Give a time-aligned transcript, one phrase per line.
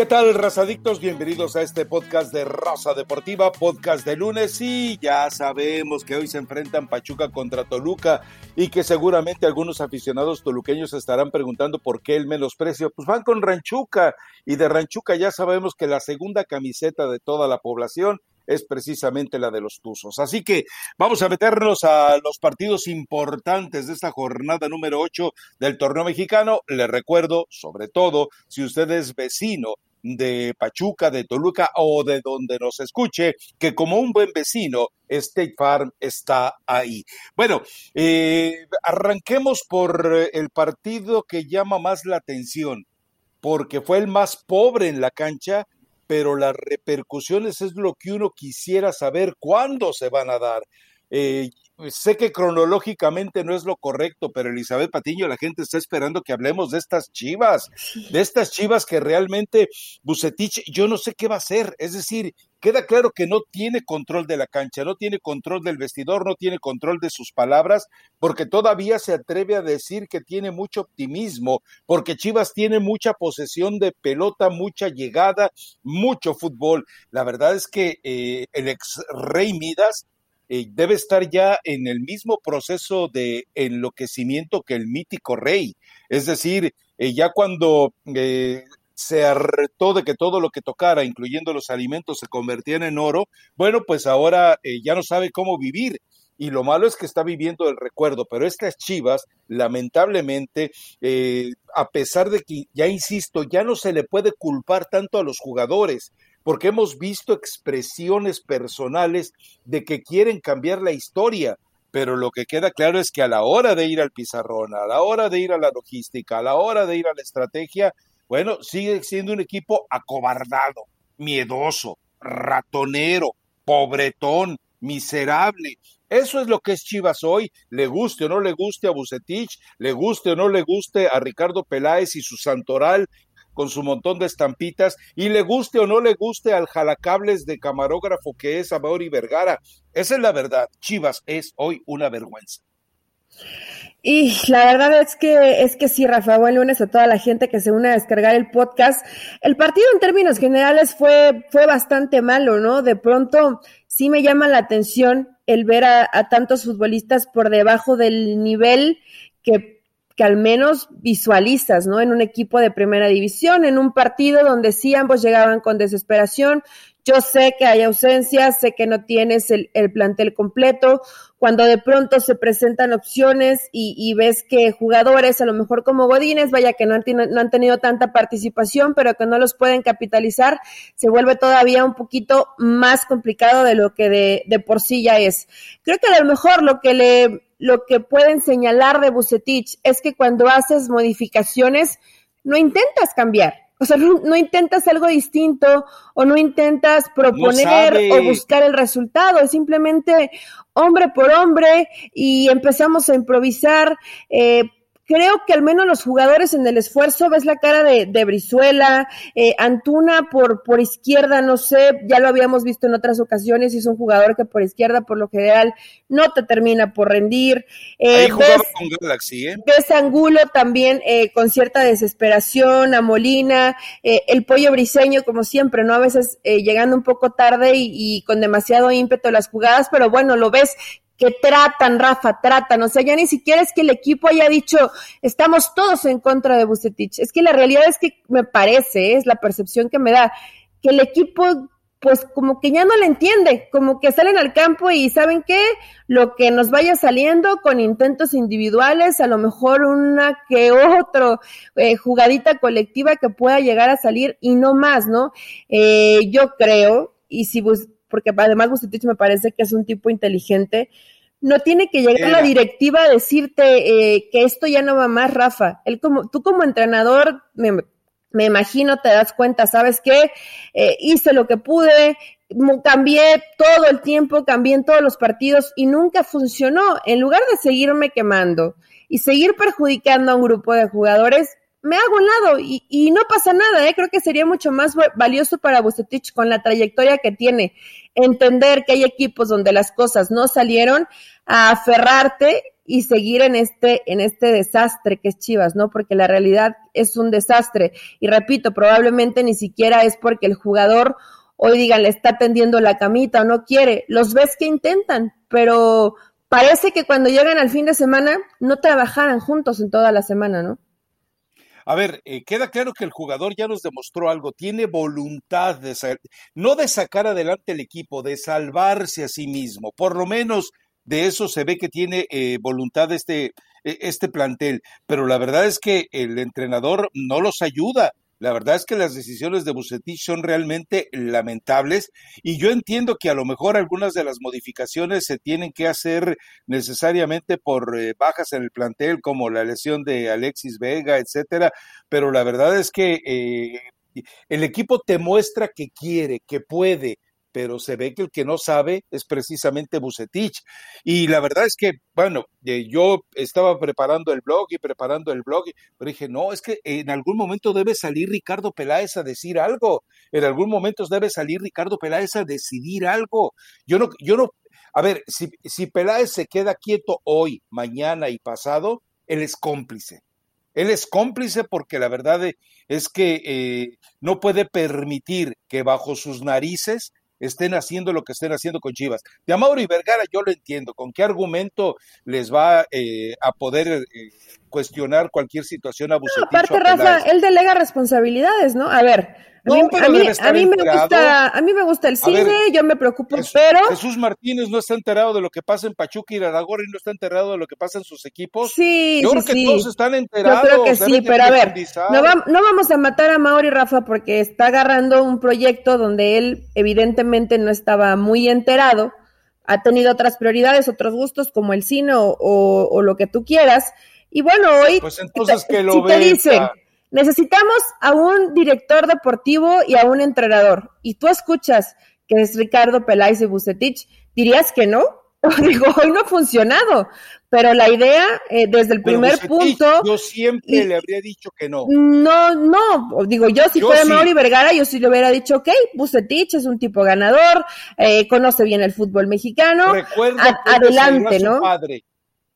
[0.00, 0.98] ¿Qué tal, razadictos?
[0.98, 4.58] Bienvenidos a este podcast de Raza Deportiva, podcast de lunes.
[4.62, 8.22] Y ya sabemos que hoy se enfrentan Pachuca contra Toluca
[8.56, 12.90] y que seguramente algunos aficionados toluqueños estarán preguntando por qué el menosprecio.
[12.96, 14.14] Pues van con Ranchuca
[14.46, 19.38] y de Ranchuca ya sabemos que la segunda camiseta de toda la población es precisamente
[19.38, 20.18] la de los Tuzos.
[20.18, 20.64] Así que
[20.96, 26.60] vamos a meternos a los partidos importantes de esta jornada número 8 del torneo mexicano.
[26.68, 32.58] Le recuerdo, sobre todo, si usted es vecino de Pachuca, de Toluca o de donde
[32.58, 37.04] nos escuche, que como un buen vecino, State Farm está ahí.
[37.36, 37.62] Bueno,
[37.94, 42.84] eh, arranquemos por el partido que llama más la atención,
[43.40, 45.66] porque fue el más pobre en la cancha,
[46.06, 50.62] pero las repercusiones es lo que uno quisiera saber cuándo se van a dar.
[51.10, 51.50] Eh,
[51.88, 56.32] sé que cronológicamente no es lo correcto, pero Elizabeth Patiño, la gente está esperando que
[56.32, 57.70] hablemos de estas chivas,
[58.10, 59.68] de estas chivas que realmente
[60.02, 61.74] Bucetich, yo no sé qué va a hacer.
[61.78, 65.78] Es decir, queda claro que no tiene control de la cancha, no tiene control del
[65.78, 67.86] vestidor, no tiene control de sus palabras,
[68.18, 73.78] porque todavía se atreve a decir que tiene mucho optimismo, porque Chivas tiene mucha posesión
[73.78, 75.50] de pelota, mucha llegada,
[75.82, 76.84] mucho fútbol.
[77.10, 80.06] La verdad es que eh, el ex Rey Midas
[80.52, 85.76] eh, debe estar ya en el mismo proceso de enloquecimiento que el mítico rey.
[86.08, 91.52] Es decir, eh, ya cuando eh, se hartó de que todo lo que tocara, incluyendo
[91.52, 96.00] los alimentos, se convertían en oro, bueno, pues ahora ya no sabe cómo vivir.
[96.36, 100.72] Y lo malo es que está viviendo el recuerdo, pero estas chivas, lamentablemente,
[101.76, 105.38] a pesar de que, ya insisto, ya no se le puede culpar tanto a los
[105.38, 106.12] jugadores,
[106.42, 109.32] porque hemos visto expresiones personales
[109.64, 111.56] de que quieren cambiar la historia,
[111.90, 114.86] pero lo que queda claro es que a la hora de ir al pizarrón, a
[114.86, 117.92] la hora de ir a la logística, a la hora de ir a la estrategia,
[118.28, 120.84] bueno, sigue siendo un equipo acobardado,
[121.18, 123.32] miedoso, ratonero,
[123.64, 125.78] pobretón, miserable.
[126.08, 129.58] Eso es lo que es Chivas hoy, le guste o no le guste a Bucetich,
[129.78, 133.08] le guste o no le guste a Ricardo Peláez y su santoral
[133.60, 137.58] con su montón de estampitas y le guste o no le guste al jalacables de
[137.58, 139.58] camarógrafo que es Amaury Vergara.
[139.92, 140.70] Esa es la verdad.
[140.80, 142.62] Chivas es hoy una vergüenza.
[144.00, 147.50] Y la verdad es que es que sí, Rafa, buen lunes a toda la gente
[147.50, 149.04] que se une a descargar el podcast.
[149.42, 152.80] El partido en términos generales fue, fue bastante malo, ¿no?
[152.80, 158.42] De pronto sí me llama la atención el ver a tantos futbolistas por debajo del
[158.42, 159.00] nivel
[159.42, 159.79] que
[160.20, 161.98] que al menos visualizas, ¿no?
[161.98, 166.62] En un equipo de primera división, en un partido donde sí ambos llegaban con desesperación.
[167.06, 171.00] Yo sé que hay ausencias, sé que no tienes el, plantel completo.
[171.38, 176.50] Cuando de pronto se presentan opciones y, ves que jugadores, a lo mejor como Godínez,
[176.50, 180.60] vaya que no han, no han tenido tanta participación, pero que no los pueden capitalizar,
[180.96, 185.18] se vuelve todavía un poquito más complicado de lo que de, de por sí ya
[185.18, 185.48] es.
[185.82, 190.00] Creo que a lo mejor lo que le lo que pueden señalar de Bucetich es
[190.00, 192.00] que cuando haces modificaciones,
[192.42, 193.54] no intentas cambiar.
[193.78, 195.84] O sea, no, intentas algo distinto
[196.14, 200.30] o no intentas proponer o buscar el resultado, es simplemente
[200.72, 203.96] hombre por hombre y empezamos a improvisar.
[204.28, 204.64] Eh,
[205.10, 209.08] creo que al menos los jugadores en el esfuerzo, ves la cara de, de Brizuela,
[209.34, 213.86] eh, Antuna por, por izquierda, no sé, ya lo habíamos visto en otras ocasiones, es
[213.86, 215.74] un jugador que por izquierda, por lo general,
[216.08, 217.66] no te termina por rendir.
[217.98, 219.56] Eh, Ahí ves, con Galaxy, ¿eh?
[219.66, 225.82] Ves Angulo también eh, con cierta desesperación, a Molina, eh, el pollo briseño, como siempre,
[225.82, 225.94] ¿no?
[225.94, 230.08] A veces eh, llegando un poco tarde y, y con demasiado ímpetu las jugadas, pero
[230.08, 230.76] bueno, lo ves
[231.20, 232.82] que tratan, Rafa, tratan.
[232.82, 236.56] O sea, ya ni siquiera es que el equipo haya dicho, estamos todos en contra
[236.56, 237.18] de Bucetich.
[237.18, 240.32] Es que la realidad es que me parece, es la percepción que me da,
[240.80, 241.44] que el equipo,
[242.00, 245.62] pues como que ya no le entiende, como que salen al campo y saben qué,
[246.06, 251.40] lo que nos vaya saliendo con intentos individuales, a lo mejor una que otro
[251.76, 255.34] eh, jugadita colectiva que pueda llegar a salir y no más, ¿no?
[255.68, 257.60] Eh, yo creo, y si
[258.10, 260.90] porque además Bucetich me parece que es un tipo inteligente,
[261.40, 265.08] no tiene que llegar a la directiva a decirte eh, que esto ya no va
[265.08, 265.80] más, Rafa.
[265.86, 267.78] Él como, tú como entrenador, me,
[268.30, 270.32] me imagino, te das cuenta, ¿sabes qué?
[270.74, 272.18] Eh, hice lo que pude,
[272.84, 276.82] cambié todo el tiempo, cambié en todos los partidos y nunca funcionó.
[277.06, 278.76] En lugar de seguirme quemando
[279.08, 283.22] y seguir perjudicando a un grupo de jugadores, me hago un lado y, y no
[283.28, 283.94] pasa nada, ¿eh?
[283.94, 287.74] creo que sería mucho más valioso para Bucetich con la trayectoria que tiene,
[288.14, 291.06] entender que hay equipos donde las cosas no salieron,
[291.46, 295.90] a aferrarte y seguir en este, en este desastre que es Chivas, ¿no?
[295.90, 297.92] Porque la realidad es un desastre.
[298.18, 301.16] Y repito, probablemente ni siquiera es porque el jugador
[301.56, 304.04] hoy digan le está tendiendo la camita o no quiere.
[304.08, 306.16] Los ves que intentan, pero
[306.48, 310.62] parece que cuando llegan al fin de semana no trabajaran juntos en toda la semana,
[310.62, 310.78] ¿no?
[311.90, 315.96] A ver, eh, queda claro que el jugador ya nos demostró algo, tiene voluntad de
[316.54, 319.90] no de sacar adelante el equipo, de salvarse a sí mismo.
[319.96, 320.70] Por lo menos
[321.02, 323.46] de eso se ve que tiene eh, voluntad este,
[323.82, 328.12] e, este plantel, pero la verdad es que el entrenador no los ayuda.
[328.40, 332.10] La verdad es que las decisiones de Bucetich son realmente lamentables
[332.42, 336.38] y yo entiendo que a lo mejor algunas de las modificaciones se tienen que hacer
[336.66, 341.70] necesariamente por eh, bajas en el plantel, como la lesión de Alexis Vega, etcétera,
[342.08, 343.78] pero la verdad es que eh,
[344.48, 347.18] el equipo te muestra que quiere, que puede,
[347.52, 350.62] pero se ve que el que no sabe es precisamente Bucetich.
[351.04, 355.42] Y la verdad es que, bueno, eh, yo estaba preparando el blog y preparando el
[355.42, 355.64] blog,
[355.98, 360.04] pero dije, no, es que en algún momento debe salir Ricardo Peláez a decir algo,
[360.32, 363.54] en algún momento debe salir Ricardo Peláez a decidir algo.
[363.86, 364.50] Yo no, yo no,
[364.92, 370.22] a ver, si, si Peláez se queda quieto hoy, mañana y pasado, él es cómplice.
[370.74, 372.40] Él es cómplice porque la verdad
[372.88, 378.52] es que eh, no puede permitir que bajo sus narices estén haciendo lo que estén
[378.52, 379.22] haciendo con Chivas.
[379.46, 383.88] De Amauro y Vergara yo lo entiendo, con qué argumento les va eh, a poder
[383.88, 384.04] eh,
[384.68, 386.46] cuestionar cualquier situación abusiva.
[386.46, 388.88] aparte, Rafa, él delega responsabilidades, ¿no?
[388.90, 390.08] A ver, a,
[390.52, 393.88] mí, me gusta, a mí me gusta el cine, yo me preocupo, pero...
[393.88, 397.10] Jesús Martínez no está enterado de lo que pasa en Pachuca y Aragorri no está
[397.10, 398.72] enterado de lo que pasa en sus equipos.
[398.72, 400.62] Sí, Yo creo que todos están enterados.
[400.62, 401.74] Yo creo que sí, pero a ver,
[402.10, 406.64] no, no, vamos a matar a Mauri Rafa porque está agarrando un proyecto donde él
[406.74, 409.12] evidentemente no estaba muy enterado,
[409.66, 413.92] ha tenido otras prioridades, otros gustos como el cine o, lo que tú quieras.
[414.30, 415.00] Y bueno, hoy...
[415.00, 416.62] Pues entonces que lo si te dicen,
[417.10, 420.90] necesitamos a un director deportivo y a un entrenador.
[421.02, 421.96] Y tú escuchas
[422.26, 425.02] que es Ricardo Peláez y Bucetich, dirías que no.
[425.66, 427.08] Digo, hoy no ha funcionado,
[427.48, 430.02] pero la idea eh, desde el primer punto.
[430.04, 431.86] Yo siempre le habría dicho que no.
[431.88, 436.54] No, no, digo, yo si fuera Mauri Vergara, yo sí le hubiera dicho, ok, Bucetich
[436.54, 437.64] es un tipo ganador,
[437.96, 439.94] eh, conoce bien el fútbol mexicano.
[439.94, 441.60] Recuerda adelante, ¿no?
[441.60, 442.04] Padre.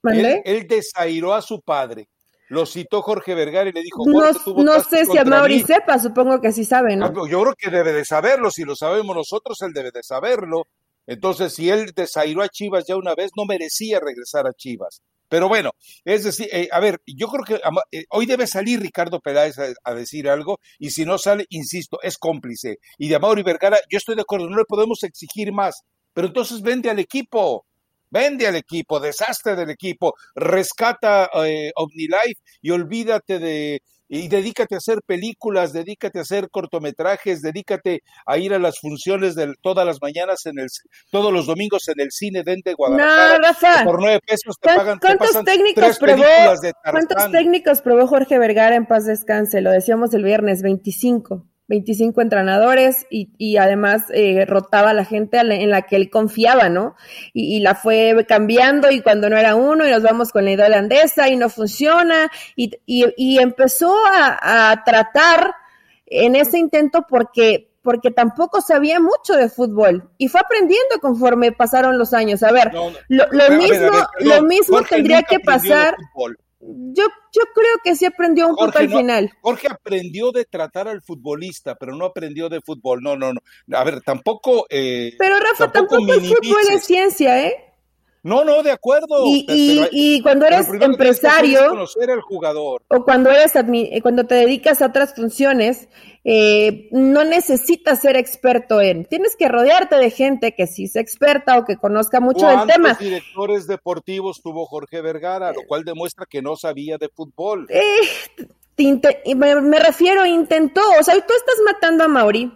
[0.03, 2.09] Él, él desairó a su padre
[2.49, 4.31] lo citó Jorge Vergara y le dijo, no,
[4.63, 7.27] no sé si a Mauri sepa, supongo que sí sabe, ¿no?
[7.27, 10.67] Yo creo que debe de saberlo, si lo sabemos nosotros, él debe de saberlo.
[11.07, 15.03] Entonces, si él desairó a Chivas ya una vez, no merecía regresar a Chivas.
[15.29, 15.73] Pero bueno,
[16.05, 19.95] es decir, eh, a ver, yo creo que eh, hoy debe salir Ricardo Peláez a,
[19.95, 22.79] decir algo, y si no sale, insisto, es cómplice.
[22.99, 25.83] Y de Mauri Vergara, yo estoy de acuerdo, no le podemos exigir más,
[26.13, 27.67] pero entonces vende al equipo
[28.15, 34.79] vende al equipo, desastre del equipo, rescata eh, OmniLife y olvídate de y dedícate a
[34.79, 39.99] hacer películas, dedícate a hacer cortometrajes, dedícate a ir a las funciones de todas las
[40.01, 40.69] mañanas en el
[41.11, 43.39] todos los domingos en el cine de Guadalajara.
[43.39, 43.85] No, Rafa.
[43.85, 46.23] Por nueve pesos te pagan ¿Cuántos técnicos probó?
[46.91, 49.63] ¿Cuántos técnicos probó Jorge Vergara en paz descanse?
[49.63, 51.49] Lo decíamos el viernes 25.
[51.69, 56.69] 25 entrenadores y, y además eh, rotaba a la gente en la que él confiaba,
[56.69, 56.95] ¿no?
[57.33, 60.67] Y, la fue cambiando y cuando no era uno y nos vamos con la idea
[60.67, 65.55] holandesa y no funciona y, y empezó a, a, tratar
[66.07, 71.99] en ese intento porque porque tampoco sabía mucho de fútbol y fue aprendiendo conforme pasaron
[71.99, 72.43] los años.
[72.43, 72.73] A ver,
[73.09, 75.95] lo, mismo, lo mismo tendría que pasar
[76.67, 79.31] yo, yo creo que sí aprendió un poco al final.
[79.41, 83.03] Jorge aprendió de tratar al futbolista, pero no aprendió de fútbol.
[83.03, 83.41] No, no, no.
[83.77, 84.67] A ver, tampoco.
[84.71, 87.74] Eh, pero Rafa, tampoco, el fútbol es ciencia, ¿eh?
[88.25, 89.27] No, no, de acuerdo.
[89.27, 89.45] Y,
[89.93, 91.69] y, cuando eres empresario.
[91.69, 92.83] conocer al jugador.
[92.89, 95.89] O cuando eres eh, cuando te dedicas a otras funciones,
[96.25, 99.05] eh, no necesitas ser experto en.
[99.05, 102.95] Tienes que rodearte de gente que sí sea experta o que conozca mucho del tema.
[102.95, 107.67] directores deportivos tuvo Jorge Vergara, lo cual demuestra que no sabía de fútbol.
[107.69, 110.81] Eh, me, me refiero, intentó.
[110.99, 112.51] O sea, tú estás matando a Mauri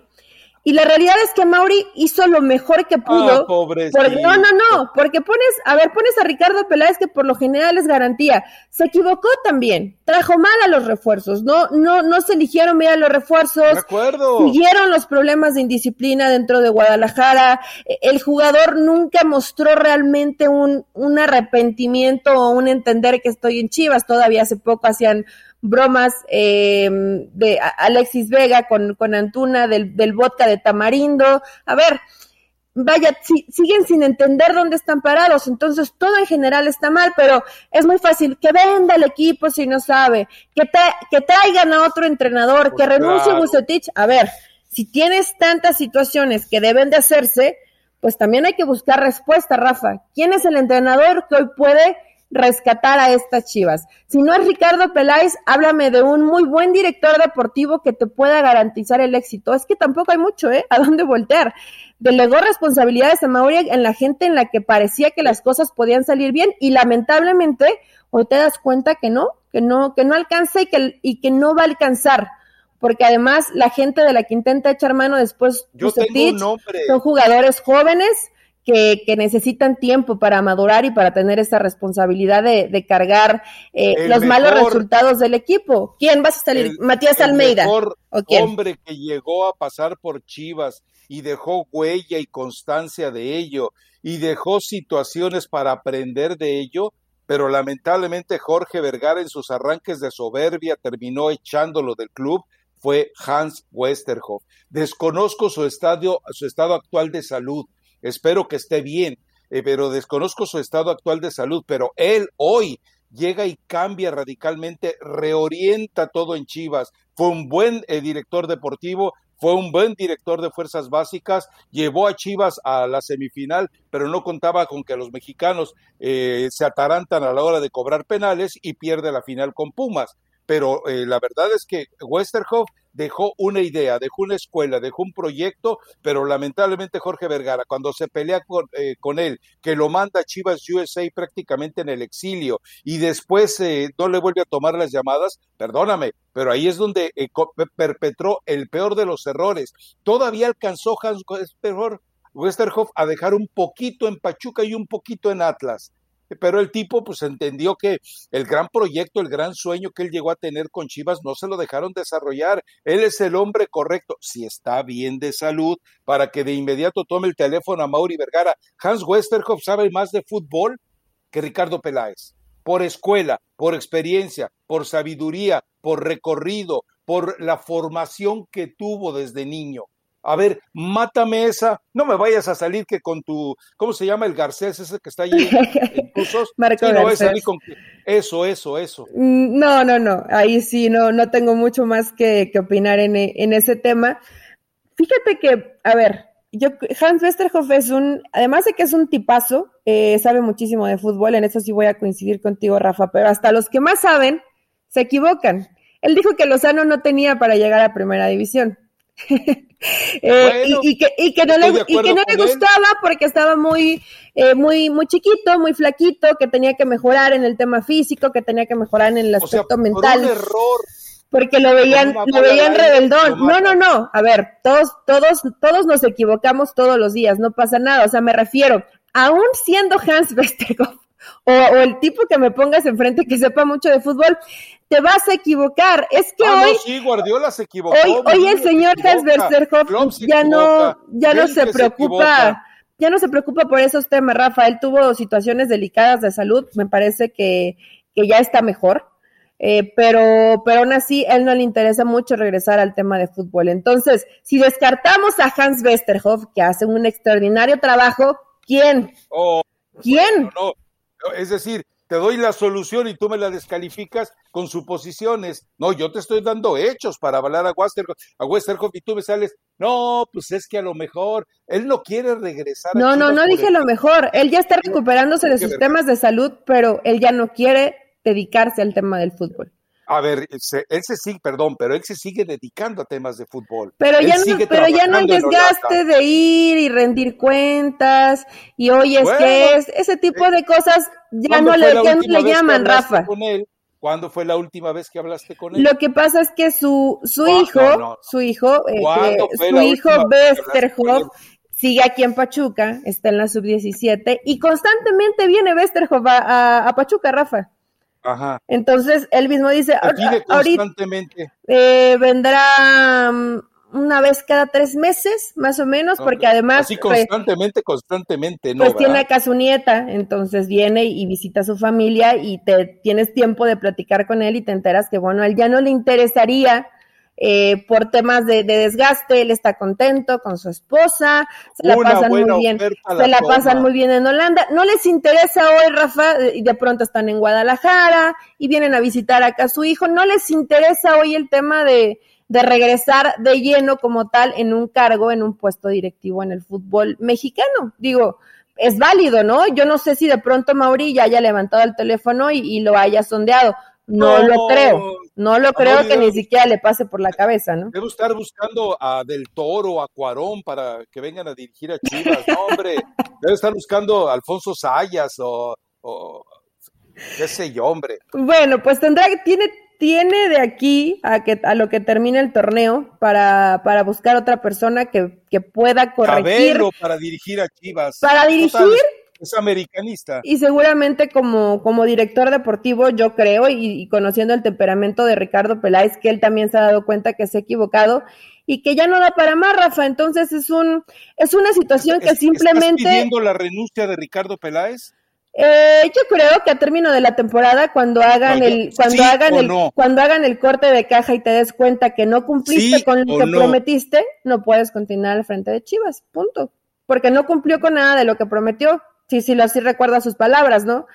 [0.68, 3.46] y la realidad es que Mauri hizo lo mejor que pudo.
[3.48, 7.34] Ah, no, no, no, porque pones, a ver, pones a Ricardo Peláez que por lo
[7.36, 8.44] general es garantía.
[8.68, 12.96] Se equivocó también, trajo mal a los refuerzos, no, no, no se eligieron bien a
[12.96, 13.72] los refuerzos.
[13.72, 14.44] De acuerdo.
[14.44, 17.62] Siguieron los problemas de indisciplina dentro de Guadalajara.
[17.86, 23.70] E, el jugador nunca mostró realmente un, un arrepentimiento o un entender que estoy en
[23.70, 24.06] Chivas.
[24.06, 25.24] Todavía hace poco hacían
[25.60, 26.88] bromas eh,
[27.32, 31.42] de Alexis Vega con, con Antuna del, del vodka de tamarindo.
[31.66, 32.00] A ver,
[32.84, 37.86] vaya, siguen sin entender dónde están parados, entonces todo en general está mal, pero es
[37.86, 40.68] muy fácil que venda el equipo si no sabe, que,
[41.10, 43.88] que traigan a otro entrenador, que pues renuncie Bucetich.
[43.94, 44.28] A ver,
[44.68, 47.58] si tienes tantas situaciones que deben de hacerse,
[48.00, 50.02] pues también hay que buscar respuesta, Rafa.
[50.14, 51.96] ¿Quién es el entrenador que hoy puede
[52.30, 53.86] rescatar a estas chivas?
[54.06, 58.42] Si no es Ricardo Peláez, háblame de un muy buen director deportivo que te pueda
[58.42, 59.54] garantizar el éxito.
[59.54, 60.66] Es que tampoco hay mucho, ¿eh?
[60.70, 61.54] ¿A dónde voltear?
[61.98, 66.04] Delegó responsabilidades a Mauri en la gente en la que parecía que las cosas podían
[66.04, 67.66] salir bien y lamentablemente
[68.10, 71.30] hoy te das cuenta que no, que no, que no alcanza y que, y que
[71.30, 72.28] no va a alcanzar
[72.78, 76.56] porque además la gente de la que intenta echar mano después Yo tengo
[76.86, 78.30] son jugadores jóvenes
[78.64, 84.08] que, que, necesitan tiempo para madurar y para tener esa responsabilidad de, de cargar eh,
[84.08, 85.96] los malos resultados del equipo.
[85.98, 86.72] ¿Quién vas a salir?
[86.80, 87.62] Matías Almeida.
[87.62, 87.96] El mejor
[88.28, 93.70] hombre que llegó a pasar por Chivas y dejó huella y constancia de ello
[94.02, 96.92] y dejó situaciones para aprender de ello,
[97.26, 102.42] pero lamentablemente Jorge Vergara en sus arranques de soberbia terminó echándolo del club
[102.80, 104.44] fue Hans Westerhoff.
[104.70, 107.66] Desconozco su, estadio, su estado actual de salud.
[108.02, 109.18] Espero que esté bien,
[109.50, 111.62] eh, pero desconozco su estado actual de salud.
[111.66, 116.90] Pero él hoy llega y cambia radicalmente, reorienta todo en Chivas.
[117.14, 122.14] Fue un buen eh, director deportivo, fue un buen director de fuerzas básicas, llevó a
[122.14, 127.32] Chivas a la semifinal, pero no contaba con que los mexicanos eh, se atarantan a
[127.32, 130.16] la hora de cobrar penales y pierde la final con Pumas
[130.48, 135.12] pero eh, la verdad es que Westerhoff dejó una idea, dejó una escuela, dejó un
[135.12, 140.20] proyecto, pero lamentablemente Jorge Vergara, cuando se pelea con, eh, con él, que lo manda
[140.20, 144.74] a Chivas USA prácticamente en el exilio y después eh, no le vuelve a tomar
[144.74, 147.12] las llamadas, perdóname, pero ahí es donde
[147.76, 149.72] perpetró el peor de los errores.
[150.02, 151.22] Todavía alcanzó Hans
[152.34, 155.92] Westerhoff a dejar un poquito en Pachuca y un poquito en Atlas
[156.36, 157.98] pero el tipo pues entendió que
[158.30, 161.48] el gran proyecto, el gran sueño que él llegó a tener con Chivas no se
[161.48, 162.62] lo dejaron desarrollar.
[162.84, 167.28] Él es el hombre correcto, si está bien de salud, para que de inmediato tome
[167.28, 168.54] el teléfono a Mauri Vergara.
[168.82, 170.78] Hans Westerhoff sabe más de fútbol
[171.30, 178.66] que Ricardo Peláez, por escuela, por experiencia, por sabiduría, por recorrido, por la formación que
[178.66, 179.84] tuvo desde niño
[180.28, 184.26] a ver, mátame esa, no me vayas a salir que con tu, ¿cómo se llama
[184.26, 186.52] el Garcés ese que está ahí en cursos?
[186.56, 187.58] Marco sí, no a salir con
[188.04, 189.06] eso, eso, eso.
[189.14, 193.16] Mm, no, no, no, ahí sí no, no tengo mucho más que, que opinar en,
[193.16, 194.20] en, ese tema.
[194.96, 196.70] Fíjate que, a ver, yo,
[197.00, 201.34] Hans Westerhoff es un, además de que es un tipazo, eh, sabe muchísimo de fútbol,
[201.34, 204.42] en eso sí voy a coincidir contigo, Rafa, pero hasta los que más saben
[204.88, 205.68] se equivocan.
[206.00, 208.78] Él dijo que Lozano no tenía para llegar a primera división.
[209.30, 214.02] Eh, y, que, y, que, no le, y que no le gustaba porque estaba muy,
[214.34, 218.42] eh, muy, muy chiquito, muy flaquito, que tenía que mejorar en el tema físico, que
[218.42, 220.20] tenía que mejorar en el aspecto mental.
[220.20, 220.80] Por un error.
[221.30, 223.46] Porque lo veían, lo veían rebeldón.
[223.46, 224.10] No, no, no.
[224.12, 228.04] A ver, todos, todos, todos nos equivocamos todos los días, no pasa nada.
[228.04, 228.82] O sea, me refiero,
[229.12, 230.96] aún siendo Hans Westerhoff,
[231.44, 234.38] o, o, el tipo que me pongas enfrente que sepa mucho de fútbol,
[234.88, 236.06] te vas a equivocar.
[236.10, 236.72] Es que ah, hoy.
[236.72, 237.96] No, sí, Guardiola se equivocó.
[238.04, 242.64] Hoy, hoy el señor Hans ya no, ya no se preocupa.
[243.00, 244.66] Ya no se preocupa por esos temas, Rafa.
[244.66, 246.66] Él tuvo situaciones delicadas de salud.
[246.74, 247.76] Me parece que,
[248.12, 249.06] que ya está mejor.
[249.60, 253.68] Eh, pero, pero aún así, él no le interesa mucho regresar al tema de fútbol.
[253.68, 259.12] Entonces, si descartamos a Hans Westerhoff, que hace un extraordinario trabajo, ¿quién?
[259.28, 259.62] Oh,
[260.02, 260.50] ¿Quién?
[260.54, 260.74] no.
[261.36, 265.68] Es decir, te doy la solución y tú me la descalificas con suposiciones.
[265.76, 269.22] No, yo te estoy dando hechos para avalar a Westerhoff, a Westerhoff y tú me
[269.22, 272.96] sales, no, pues es que a lo mejor él no quiere regresar.
[272.96, 274.30] No, no, no dije lo mejor.
[274.32, 278.80] Él ya está recuperándose de sus temas de salud, pero él ya no quiere dedicarse
[278.80, 279.72] al tema del fútbol.
[280.10, 283.92] A ver, él se sigue, perdón, pero él se sigue dedicando a temas de fútbol.
[283.98, 288.46] Pero ya no, pero ya no el desgaste de ir y rendir cuentas
[288.78, 292.86] y oye, es que es, ese tipo eh, de cosas ya no le, le llaman,
[292.86, 293.26] Rafa.
[293.26, 293.68] Con él?
[293.98, 295.82] ¿Cuándo fue la última vez que hablaste con él?
[295.82, 301.28] Lo que pasa es que su, su hijo, su hijo, eh, su hijo Westerhoff
[301.70, 307.72] sigue aquí en Pachuca, está en la sub-17 y constantemente viene Westerhoff a Pachuca, Rafa.
[308.28, 308.62] Ajá.
[308.68, 309.98] Entonces él mismo dice,
[310.46, 311.52] constantemente.
[311.66, 313.60] Eh, vendrá mm,
[313.92, 316.80] una vez cada tres meses, más o menos, porque además...
[316.80, 318.84] Así pues, constantemente, constantemente, ¿no?
[318.84, 323.32] Pues tiene acá su nieta, entonces viene y visita a su familia y te tienes
[323.32, 325.90] tiempo de platicar con él y te enteras que, bueno, a él ya no le
[325.90, 326.86] interesaría
[327.40, 331.48] eh, por temas de, desgaste, él está contento con su esposa,
[331.80, 335.70] se la pasan muy bien, se la pasan muy bien en Holanda, no les interesa
[335.70, 339.84] hoy, Rafa, y de pronto están en Guadalajara y vienen a visitar acá a su
[339.84, 344.74] hijo, no les interesa hoy el tema de, de regresar de lleno como tal en
[344.74, 347.92] un cargo, en un puesto directivo en el fútbol mexicano.
[347.98, 348.38] Digo,
[348.74, 349.68] es válido, ¿no?
[349.68, 353.22] Yo no sé si de pronto Mauri ya haya levantado el teléfono y lo haya
[353.22, 353.76] sondeado.
[354.08, 357.90] No, lo creo, no lo creo que ni siquiera le pase por la cabeza, ¿no?
[357.90, 362.40] Debo estar buscando a Del Toro, a Cuarón para que vengan a dirigir a Chivas,
[362.48, 362.96] no, hombre,
[363.40, 365.76] debe estar buscando a Alfonso Sayas o,
[367.36, 368.18] qué sé yo, hombre.
[368.32, 369.66] Bueno, pues tendrá que, tiene,
[370.00, 374.60] tiene de aquí a que a lo que termine el torneo para, para buscar otra
[374.60, 376.80] persona que, que pueda corregir.
[377.00, 378.18] para dirigir a Chivas.
[378.20, 378.80] Para dirigir
[379.38, 380.40] es americanista.
[380.42, 386.16] Y seguramente como, como director deportivo, yo creo, y, conociendo el temperamento de Ricardo Peláez,
[386.18, 388.24] que él también se ha dado cuenta que se ha equivocado
[388.66, 390.06] y que ya no da para más, Rafa.
[390.06, 391.04] Entonces es un
[391.36, 393.02] es una situación que simplemente.
[393.02, 395.14] ¿Estás pidiendo la renuncia de Ricardo Peláez?
[395.54, 399.70] Eh, yo creo que a término de la temporada, cuando hagan el, cuando hagan el,
[399.94, 403.38] cuando hagan el corte de caja y te des cuenta que no cumpliste con lo
[403.38, 406.70] que prometiste, no puedes continuar al frente de Chivas, punto.
[407.06, 410.34] Porque no cumplió con nada de lo que prometió sí, sí, lo sí recuerda sus
[410.34, 411.06] palabras, ¿no?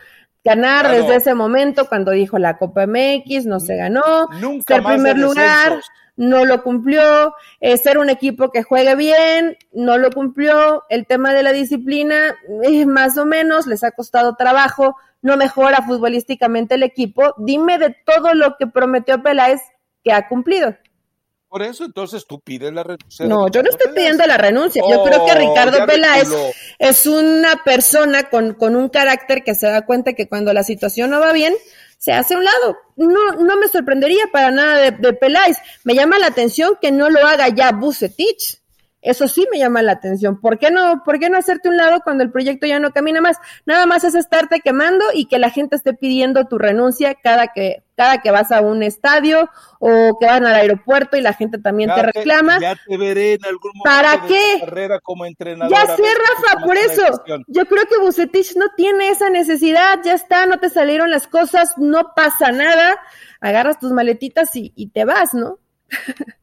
[0.44, 5.18] Ganar desde ese momento cuando dijo la Copa MX, no se ganó, Nunca ser primer
[5.18, 5.80] lugar,
[6.18, 11.34] no lo cumplió, eh, ser un equipo que juegue bien, no lo cumplió, el tema
[11.34, 16.84] de la disciplina, eh, más o menos, les ha costado trabajo, no mejora futbolísticamente el
[16.84, 19.62] equipo, dime de todo lo que prometió Peláez
[20.04, 20.76] que ha cumplido.
[21.54, 23.28] Por eso entonces tú pides la renuncia.
[23.28, 24.82] No, yo no estoy pidiendo la renuncia.
[24.90, 26.28] yo creo que oh, Ricardo Peláez
[26.80, 31.12] es una persona con, con un carácter que se da cuenta que cuando la situación
[31.12, 31.54] no va bien,
[32.00, 32.78] se hace a un lado.
[32.96, 35.58] No, no me sorprendería para nada de, de Peláez.
[35.84, 38.63] Me llama la atención que no lo haga ya Bucetich.
[39.04, 40.40] Eso sí me llama la atención.
[40.40, 43.20] ¿Por qué no, por qué no hacerte un lado cuando el proyecto ya no camina
[43.20, 43.38] más?
[43.66, 47.84] Nada más es estarte quemando y que la gente esté pidiendo tu renuncia cada que,
[47.98, 51.92] cada que vas a un estadio o que van al aeropuerto y la gente también
[51.94, 52.62] te reclama.
[52.62, 54.60] ya te veré en algún momento ¿Para qué?
[54.62, 55.70] carrera como entrenador.
[55.70, 57.24] Ya sé, Rafa, por eso.
[57.48, 61.74] Yo creo que Bucetich no tiene esa necesidad, ya está, no te salieron las cosas,
[61.78, 62.98] no pasa nada,
[63.42, 65.60] agarras tus maletitas y, y te vas, ¿no?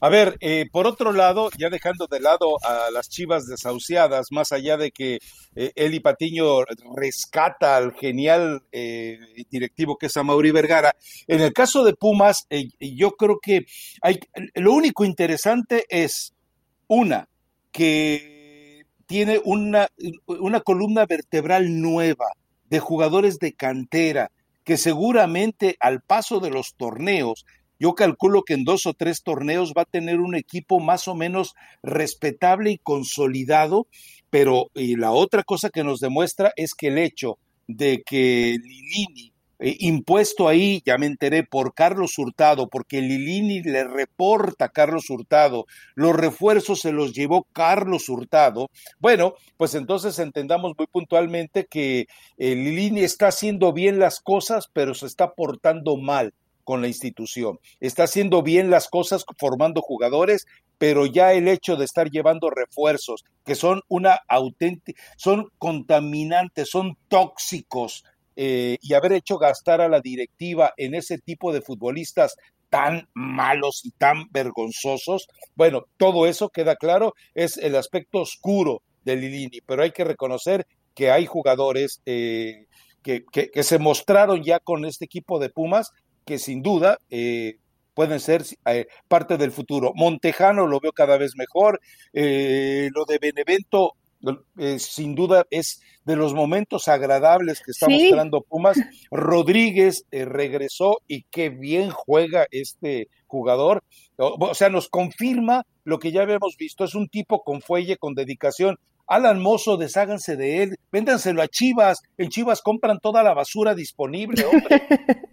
[0.00, 4.52] A ver, eh, por otro lado, ya dejando de lado a las chivas desahuciadas, más
[4.52, 5.18] allá de que
[5.56, 6.62] eh, Eli Patiño
[6.94, 9.18] rescata al genial eh,
[9.50, 10.94] directivo que es Amaury Vergara,
[11.26, 12.46] en el caso de Pumas,
[12.78, 13.66] yo creo que
[14.00, 14.20] hay,
[14.54, 16.32] lo único interesante es,
[16.86, 17.28] una,
[17.72, 19.88] que tiene una,
[20.26, 22.26] una columna vertebral nueva
[22.70, 24.30] de jugadores de cantera,
[24.62, 27.46] que seguramente al paso de los torneos
[27.78, 31.14] yo calculo que en dos o tres torneos va a tener un equipo más o
[31.14, 33.86] menos respetable y consolidado,
[34.30, 37.38] pero y la otra cosa que nos demuestra es que el hecho
[37.68, 43.84] de que Lilini, eh, impuesto ahí, ya me enteré, por Carlos Hurtado, porque Lilini le
[43.84, 50.74] reporta a Carlos Hurtado, los refuerzos se los llevó Carlos Hurtado, bueno, pues entonces entendamos
[50.76, 52.06] muy puntualmente que
[52.38, 56.32] eh, Lilini está haciendo bien las cosas, pero se está portando mal
[56.68, 57.58] con la institución.
[57.80, 60.44] Está haciendo bien las cosas formando jugadores,
[60.76, 66.98] pero ya el hecho de estar llevando refuerzos que son una auténtica, son contaminantes, son
[67.08, 68.04] tóxicos,
[68.36, 72.36] eh, y haber hecho gastar a la directiva en ese tipo de futbolistas
[72.68, 79.16] tan malos y tan vergonzosos, bueno, todo eso queda claro, es el aspecto oscuro de
[79.16, 82.66] Lilini, pero hay que reconocer que hay jugadores eh,
[83.02, 85.92] que, que, se mostraron ya con este equipo de Pumas
[86.28, 87.56] que sin duda eh,
[87.94, 89.92] pueden ser eh, parte del futuro.
[89.94, 91.80] Montejano lo veo cada vez mejor,
[92.12, 93.94] eh, lo de Benevento
[94.78, 98.76] sin duda es de los momentos agradables que está mostrando Pumas.
[99.12, 103.84] Rodríguez regresó y qué bien juega este jugador.
[104.16, 106.82] O, sea, nos confirma lo que ya habíamos visto.
[106.82, 108.80] Es un tipo con fuelle, con dedicación.
[109.08, 114.44] Alan Mozo, desháganse de él, véndanselo a Chivas, en Chivas compran toda la basura disponible,
[114.44, 114.82] hombre.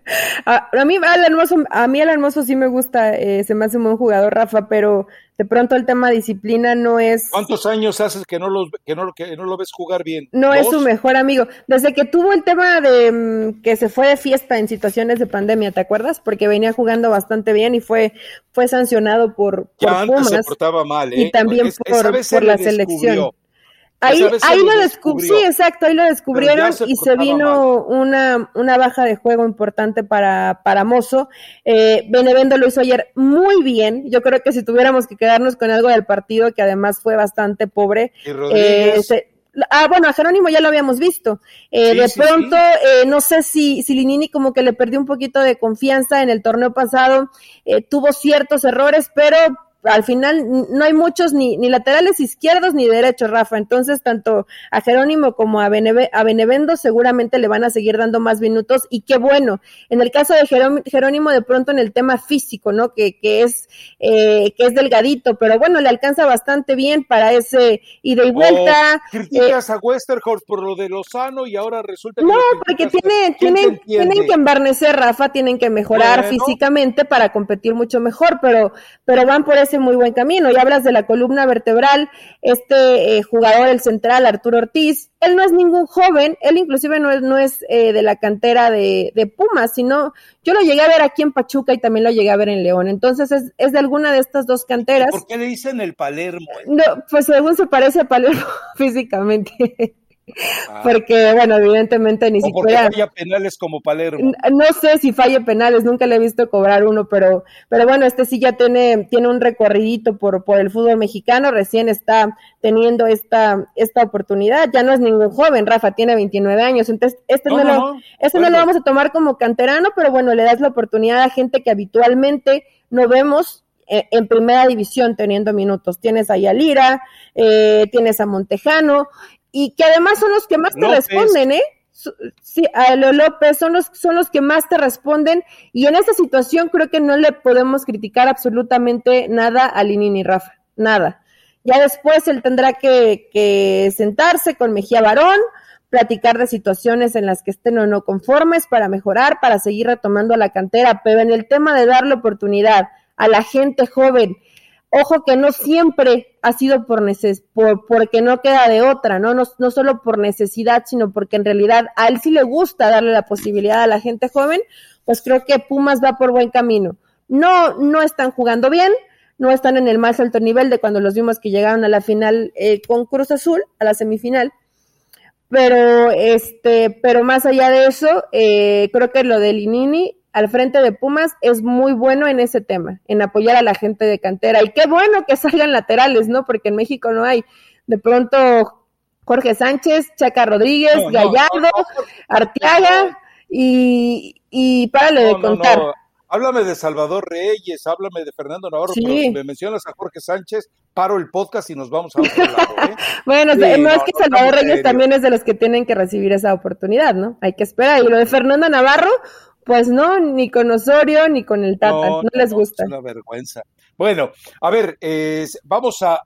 [0.45, 3.75] a, mí Alan Mozo, a mí Alan Mozo sí me gusta, eh, se me hace
[3.75, 5.07] un buen jugador, Rafa, pero
[5.37, 7.29] de pronto el tema disciplina no es...
[7.29, 10.29] ¿Cuántos años haces que no, los, que no, que no lo ves jugar bien?
[10.31, 11.45] No es su mejor amigo.
[11.67, 15.27] Desde que tuvo el tema de mm, que se fue de fiesta en situaciones de
[15.27, 16.21] pandemia, ¿te acuerdas?
[16.23, 18.13] Porque venía jugando bastante bien y fue,
[18.53, 21.23] fue sancionado por, ya antes se portaba mal, ¿eh?
[21.23, 23.31] Y también por, por la selección.
[24.01, 29.03] Ahí, ahí lo descubrió, sí, exacto, ahí lo descubrieron y se vino una, una baja
[29.03, 31.29] de juego importante para, para Mozo.
[31.63, 34.09] Eh, Benevendo lo hizo ayer muy bien.
[34.11, 37.67] Yo creo que si tuviéramos que quedarnos con algo del partido, que además fue bastante
[37.67, 38.11] pobre.
[38.53, 39.01] Eh,
[39.69, 41.39] ah, bueno, a Jerónimo ya lo habíamos visto.
[41.71, 45.39] Eh, de pronto, Eh, no sé si, si Linini como que le perdió un poquito
[45.39, 47.31] de confianza en el torneo pasado,
[47.63, 49.37] eh, tuvo ciertos errores, pero
[49.85, 53.57] al final no hay muchos ni, ni laterales izquierdos ni derechos, Rafa.
[53.57, 58.41] Entonces, tanto a Jerónimo como a, a Benevendo seguramente le van a seguir dando más
[58.41, 59.61] minutos y qué bueno.
[59.89, 60.47] En el caso de
[60.85, 62.93] Jerónimo, de pronto en el tema físico, ¿no?
[62.93, 63.67] Que, que es,
[63.99, 69.01] eh, que es delgadito, pero bueno, le alcanza bastante bien para ese ida y vuelta.
[69.11, 72.27] criticas a Westerhorst por lo de Lozano y ahora resulta que.
[72.27, 77.99] No, porque tiene, tienen, tienen que embarnecer, Rafa, tienen que mejorar físicamente para competir mucho
[77.99, 80.51] mejor, pero, pero van por ese muy buen camino.
[80.51, 82.09] Y hablas de la columna vertebral,
[82.41, 87.09] este eh, jugador, el central, Arturo Ortiz, él no es ningún joven, él inclusive no
[87.09, 90.87] es, no es eh, de la cantera de, de, Pumas, sino yo lo llegué a
[90.87, 92.87] ver aquí en Pachuca y también lo llegué a ver en León.
[92.87, 95.11] Entonces es, es de alguna de estas dos canteras.
[95.11, 96.45] ¿Por qué le dicen el Palermo?
[96.67, 99.95] No, pues según se parece a Palermo físicamente.
[100.69, 100.81] Ah.
[100.83, 102.89] Porque, bueno, evidentemente ni siquiera.
[102.91, 104.31] falla penales como Palermo.
[104.51, 108.25] No sé si falle penales, nunca le he visto cobrar uno, pero, pero bueno, este
[108.25, 113.71] sí ya tiene, tiene un recorridito por, por el fútbol mexicano, recién está teniendo esta,
[113.75, 114.69] esta oportunidad.
[114.73, 118.49] Ya no es ningún joven, Rafa tiene 29 años, entonces este no, lo, este no
[118.49, 121.69] lo vamos a tomar como canterano, pero bueno, le das la oportunidad a gente que
[121.69, 125.99] habitualmente no vemos eh, en primera división teniendo minutos.
[125.99, 127.03] Tienes a Yalira,
[127.35, 129.09] eh, tienes a Montejano,
[129.57, 131.61] y que además son los que más te responden, ¿eh?
[132.41, 136.11] Sí, a Leo López son los, son los que más te responden y en esta
[136.11, 141.21] situación creo que no le podemos criticar absolutamente nada a Linini Rafa, nada.
[141.63, 145.39] Ya después él tendrá que, que sentarse con Mejía Barón,
[145.89, 150.35] platicar de situaciones en las que estén o no conformes para mejorar, para seguir retomando
[150.35, 154.35] la cantera, pero en el tema de darle oportunidad a la gente joven
[154.97, 159.33] Ojo que no siempre ha sido por, neces por porque no queda de otra, ¿no?
[159.33, 159.43] ¿no?
[159.59, 163.23] No solo por necesidad, sino porque en realidad a él sí le gusta darle la
[163.23, 164.61] posibilidad a la gente joven,
[165.03, 166.95] pues creo que Pumas va por buen camino.
[167.27, 168.93] No, no están jugando bien,
[169.37, 171.99] no están en el más alto nivel de cuando los vimos que llegaron a la
[171.99, 174.53] final eh, con Cruz Azul, a la semifinal.
[175.49, 180.81] Pero, este, pero más allá de eso, eh, creo que lo de Linini al frente
[180.81, 184.61] de Pumas es muy bueno en ese tema, en apoyar a la gente de cantera.
[184.61, 186.43] Y qué bueno que salgan laterales, ¿no?
[186.43, 187.45] Porque en México no hay.
[187.87, 188.37] De pronto
[189.23, 191.69] Jorge Sánchez, Chaca Rodríguez, Gallardo,
[192.27, 193.17] Arteaga
[193.47, 195.79] y, y párale de contar.
[196.27, 200.69] Háblame de Salvador Reyes, háblame de Fernando Navarro, pero si me mencionas a Jorge Sánchez,
[200.93, 202.91] paro el podcast y nos vamos a otro lado.
[202.91, 202.95] ¿eh?
[203.25, 206.53] bueno, no, es que Salvador Reyes también es de los que tienen que recibir esa
[206.53, 207.37] oportunidad, ¿no?
[207.39, 208.03] Hay que esperar.
[208.03, 209.11] Y lo de Fernando Navarro,
[209.65, 212.83] pues no, ni con Osorio ni con el Tata, no, les gusta.
[212.83, 213.63] Es una vergüenza.
[213.97, 214.97] Bueno, a ver,
[215.63, 216.19] vamos a,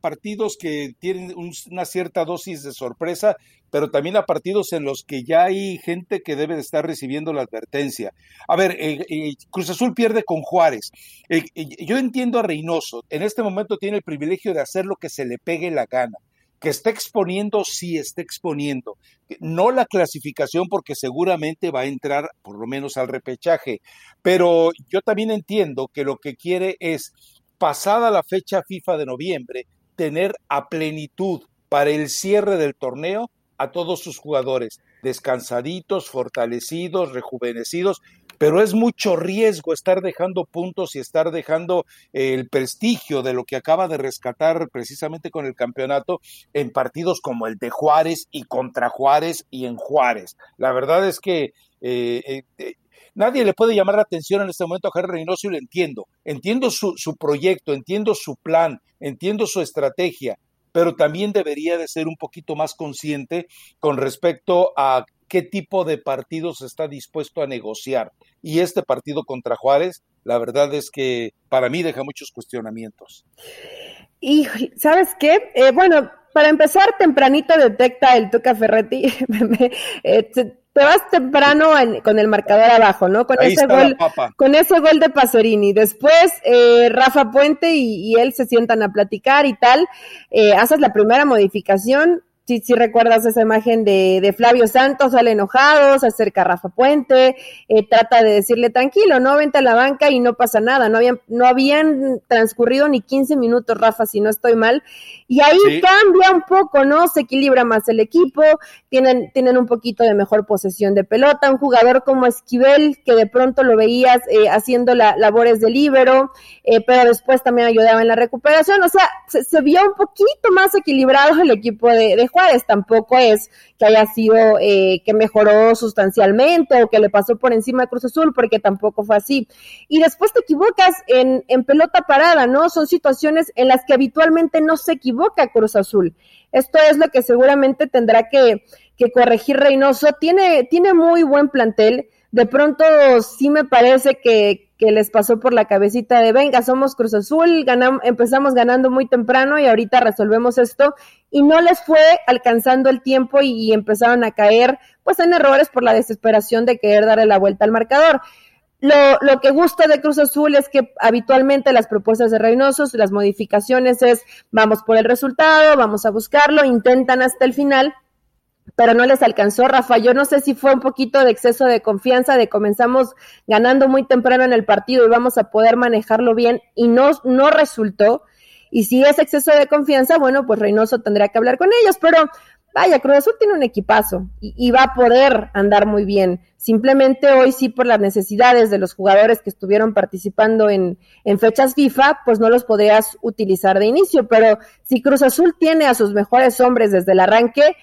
[0.00, 1.34] partidos que tienen
[1.70, 3.36] una cierta dosis de sorpresa,
[3.70, 7.32] pero también a partidos en los que ya hay gente que debe de estar recibiendo
[7.32, 8.12] la advertencia.
[8.46, 10.90] A ver, eh, eh, Cruz Azul pierde con Juárez.
[11.28, 15.08] Eh, yo entiendo a Reynoso, en este momento tiene el privilegio de hacer lo que
[15.08, 16.18] se le pegue la gana
[16.60, 18.96] que está exponiendo, sí está exponiendo.
[19.40, 23.80] No la clasificación porque seguramente va a entrar por lo menos al repechaje,
[24.22, 27.12] pero yo también entiendo que lo que quiere es,
[27.58, 29.66] pasada la fecha FIFA de noviembre,
[29.96, 38.00] tener a plenitud para el cierre del torneo a todos sus jugadores, descansaditos, fortalecidos, rejuvenecidos,
[38.38, 43.44] pero es mucho riesgo estar dejando puntos y estar dejando eh, el prestigio de lo
[43.44, 46.20] que acaba de rescatar precisamente con el campeonato
[46.54, 50.36] en partidos como el de Juárez y contra Juárez y en Juárez.
[50.56, 52.74] La verdad es que eh, eh,
[53.14, 56.06] nadie le puede llamar la atención en este momento a Jerry Reynoso y lo entiendo.
[56.24, 60.38] Entiendo su, su proyecto, entiendo su plan, entiendo su estrategia,
[60.72, 63.48] pero también debería de ser un poquito más consciente
[63.80, 68.12] con respecto a qué tipo de partidos está dispuesto a negociar.
[68.42, 73.24] Y este partido contra Juárez, la verdad es que para mí deja muchos cuestionamientos.
[74.20, 75.52] Y, ¿sabes qué?
[75.54, 79.12] Eh, bueno, para empezar, tempranito detecta el Tuca Ferretti.
[80.04, 80.30] Eh,
[80.78, 81.70] te vas temprano
[82.04, 83.26] con el marcador abajo, ¿no?
[83.26, 83.96] Con ese gol,
[84.36, 85.72] con ese gol de Pasorini.
[85.72, 89.88] Después eh, Rafa Puente y, él se sientan a platicar y tal.
[90.30, 95.32] Eh, haces la primera modificación si, si recuerdas esa imagen de, de, Flavio Santos, sale
[95.32, 97.36] enojado, se acerca a Rafa Puente,
[97.68, 100.96] eh, trata de decirle tranquilo, no vente a la banca y no pasa nada, no
[100.96, 104.82] habían, no habían transcurrido ni 15 minutos, Rafa, si no estoy mal,
[105.26, 107.06] y ahí cambia un poco, ¿no?
[107.08, 108.42] Se equilibra más el equipo,
[108.88, 113.26] tienen, tienen un poquito de mejor posesión de pelota, un jugador como Esquivel, que de
[113.26, 116.32] pronto lo veías eh, haciendo la, labores de líbero,
[116.64, 120.74] eh, pero después también ayudaba en la recuperación, o sea, se, vio un poquito más
[120.74, 122.28] equilibrado el equipo de, de
[122.66, 127.82] tampoco es que haya sido eh, que mejoró sustancialmente o que le pasó por encima
[127.82, 129.48] de Cruz Azul, porque tampoco fue así.
[129.88, 132.70] Y después te equivocas en, en pelota parada, ¿no?
[132.70, 136.14] Son situaciones en las que habitualmente no se equivoca Cruz Azul.
[136.52, 138.64] Esto es lo que seguramente tendrá que,
[138.96, 140.08] que corregir Reynoso.
[140.20, 142.08] Tiene, tiene muy buen plantel.
[142.30, 142.84] De pronto
[143.22, 147.66] sí me parece que, les pasó por la cabecita de, venga, somos Cruz Azul,
[148.04, 150.94] empezamos ganando muy temprano y ahorita resolvemos esto,
[151.32, 155.82] y no les fue alcanzando el tiempo y, empezaron a caer, pues en errores por
[155.82, 158.20] la desesperación de querer darle la vuelta al marcador.
[158.80, 163.10] Lo, lo, que gusta de Cruz Azul es que habitualmente las propuestas de Reynosos, las
[163.10, 167.92] modificaciones es vamos por el resultado, vamos a buscarlo, intentan hasta el final,
[168.76, 169.98] pero no les alcanzó, Rafa.
[169.98, 173.14] Yo no sé si fue un poquito de exceso de confianza, de comenzamos
[173.48, 177.50] ganando muy temprano en el partido y vamos a poder manejarlo bien y no, no
[177.50, 178.22] resultó.
[178.70, 182.30] Y si es exceso de confianza, bueno, pues Reynoso tendría que hablar con ellos, pero
[182.78, 186.40] vaya, Cruz Azul tiene un equipazo y, va a poder andar muy bien.
[186.56, 191.74] Simplemente hoy sí por las necesidades de los jugadores que estuvieron participando en, en fechas
[191.74, 196.12] FIFA, pues no los podrías utilizar de inicio, pero si Cruz Azul tiene a sus
[196.12, 197.76] mejores hombres desde el arranque,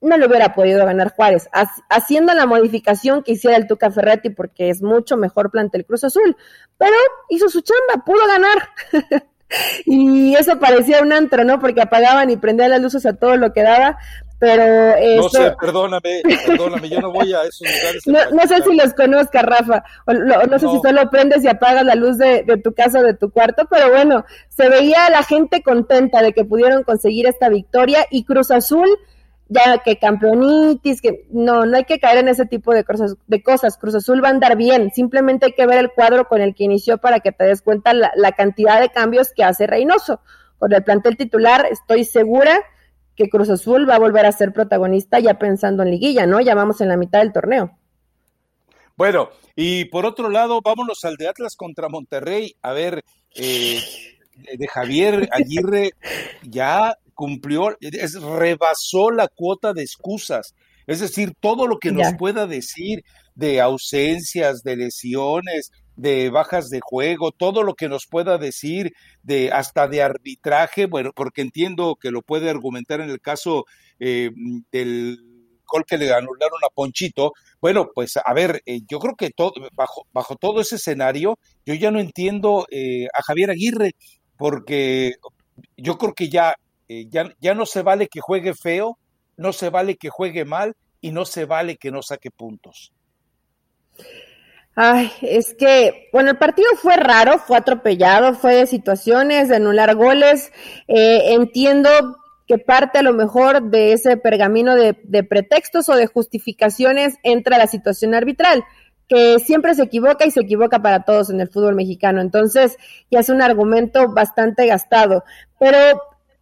[0.00, 1.48] no le hubiera podido ganar Juárez,
[1.90, 6.36] haciendo la modificación que hiciera el Tuca Ferretti, porque es mucho mejor plantel Cruz Azul,
[6.78, 6.96] pero
[7.28, 8.70] hizo su chamba, pudo ganar.
[9.84, 11.58] y eso parecía un antro, ¿no?
[11.58, 13.98] Porque apagaban y prendían las luces a todo lo que daba,
[14.40, 14.94] pero...
[15.16, 18.32] no sé, perdóname, perdóname, yo no voy a esos lugares.
[18.32, 21.94] No, sé si los conozcas, Rafa, o no, sé si solo prendes y apagas la
[21.94, 25.22] luz de, de tu casa o de tu cuarto, pero bueno, se veía a la
[25.22, 28.88] gente contenta de que pudieron conseguir esta victoria y Cruz Azul
[29.50, 33.42] ya que campeonitis, que no, no hay que caer en ese tipo de cosas, de
[33.42, 33.76] cosas.
[33.76, 36.64] Cruz Azul va a andar bien, simplemente hay que ver el cuadro con el que
[36.64, 40.20] inició para que te des cuenta la, la cantidad de cambios que hace Reynoso.
[40.58, 42.60] Con el plantel titular estoy segura
[43.16, 46.40] que Cruz Azul va a volver a ser protagonista ya pensando en liguilla, ¿no?
[46.40, 47.76] Ya vamos en la mitad del torneo.
[48.96, 52.54] Bueno, y por otro lado, vámonos al de Atlas contra Monterrey.
[52.62, 53.02] A ver,
[53.34, 53.80] eh,
[54.56, 55.92] de Javier Aguirre
[56.42, 60.54] ya cumplió, es, rebasó la cuota de excusas.
[60.86, 66.80] Es decir, todo lo que nos pueda decir de ausencias, de lesiones, de bajas de
[66.82, 72.10] juego, todo lo que nos pueda decir de hasta de arbitraje, bueno, porque entiendo que
[72.10, 73.66] lo puede argumentar en el caso
[73.98, 74.30] eh,
[74.72, 75.18] del
[75.66, 77.32] gol que le anularon a Ponchito.
[77.60, 81.74] Bueno, pues a ver, eh, yo creo que todo, bajo, bajo todo ese escenario, yo
[81.74, 83.92] ya no entiendo eh, a Javier Aguirre,
[84.38, 85.16] porque
[85.76, 86.54] yo creo que ya
[87.08, 88.98] ya, ya no se vale que juegue feo,
[89.36, 92.92] no se vale que juegue mal y no se vale que no saque puntos.
[94.82, 99.94] Ay, es que, bueno, el partido fue raro, fue atropellado, fue de situaciones, de anular
[99.94, 100.52] goles.
[100.88, 101.90] Eh, entiendo
[102.48, 107.58] que parte a lo mejor de ese pergamino de, de, pretextos o de justificaciones entra
[107.58, 108.64] la situación arbitral,
[109.06, 112.22] que siempre se equivoca y se equivoca para todos en el fútbol mexicano.
[112.22, 112.78] Entonces,
[113.10, 115.24] ya es un argumento bastante gastado.
[115.58, 115.76] Pero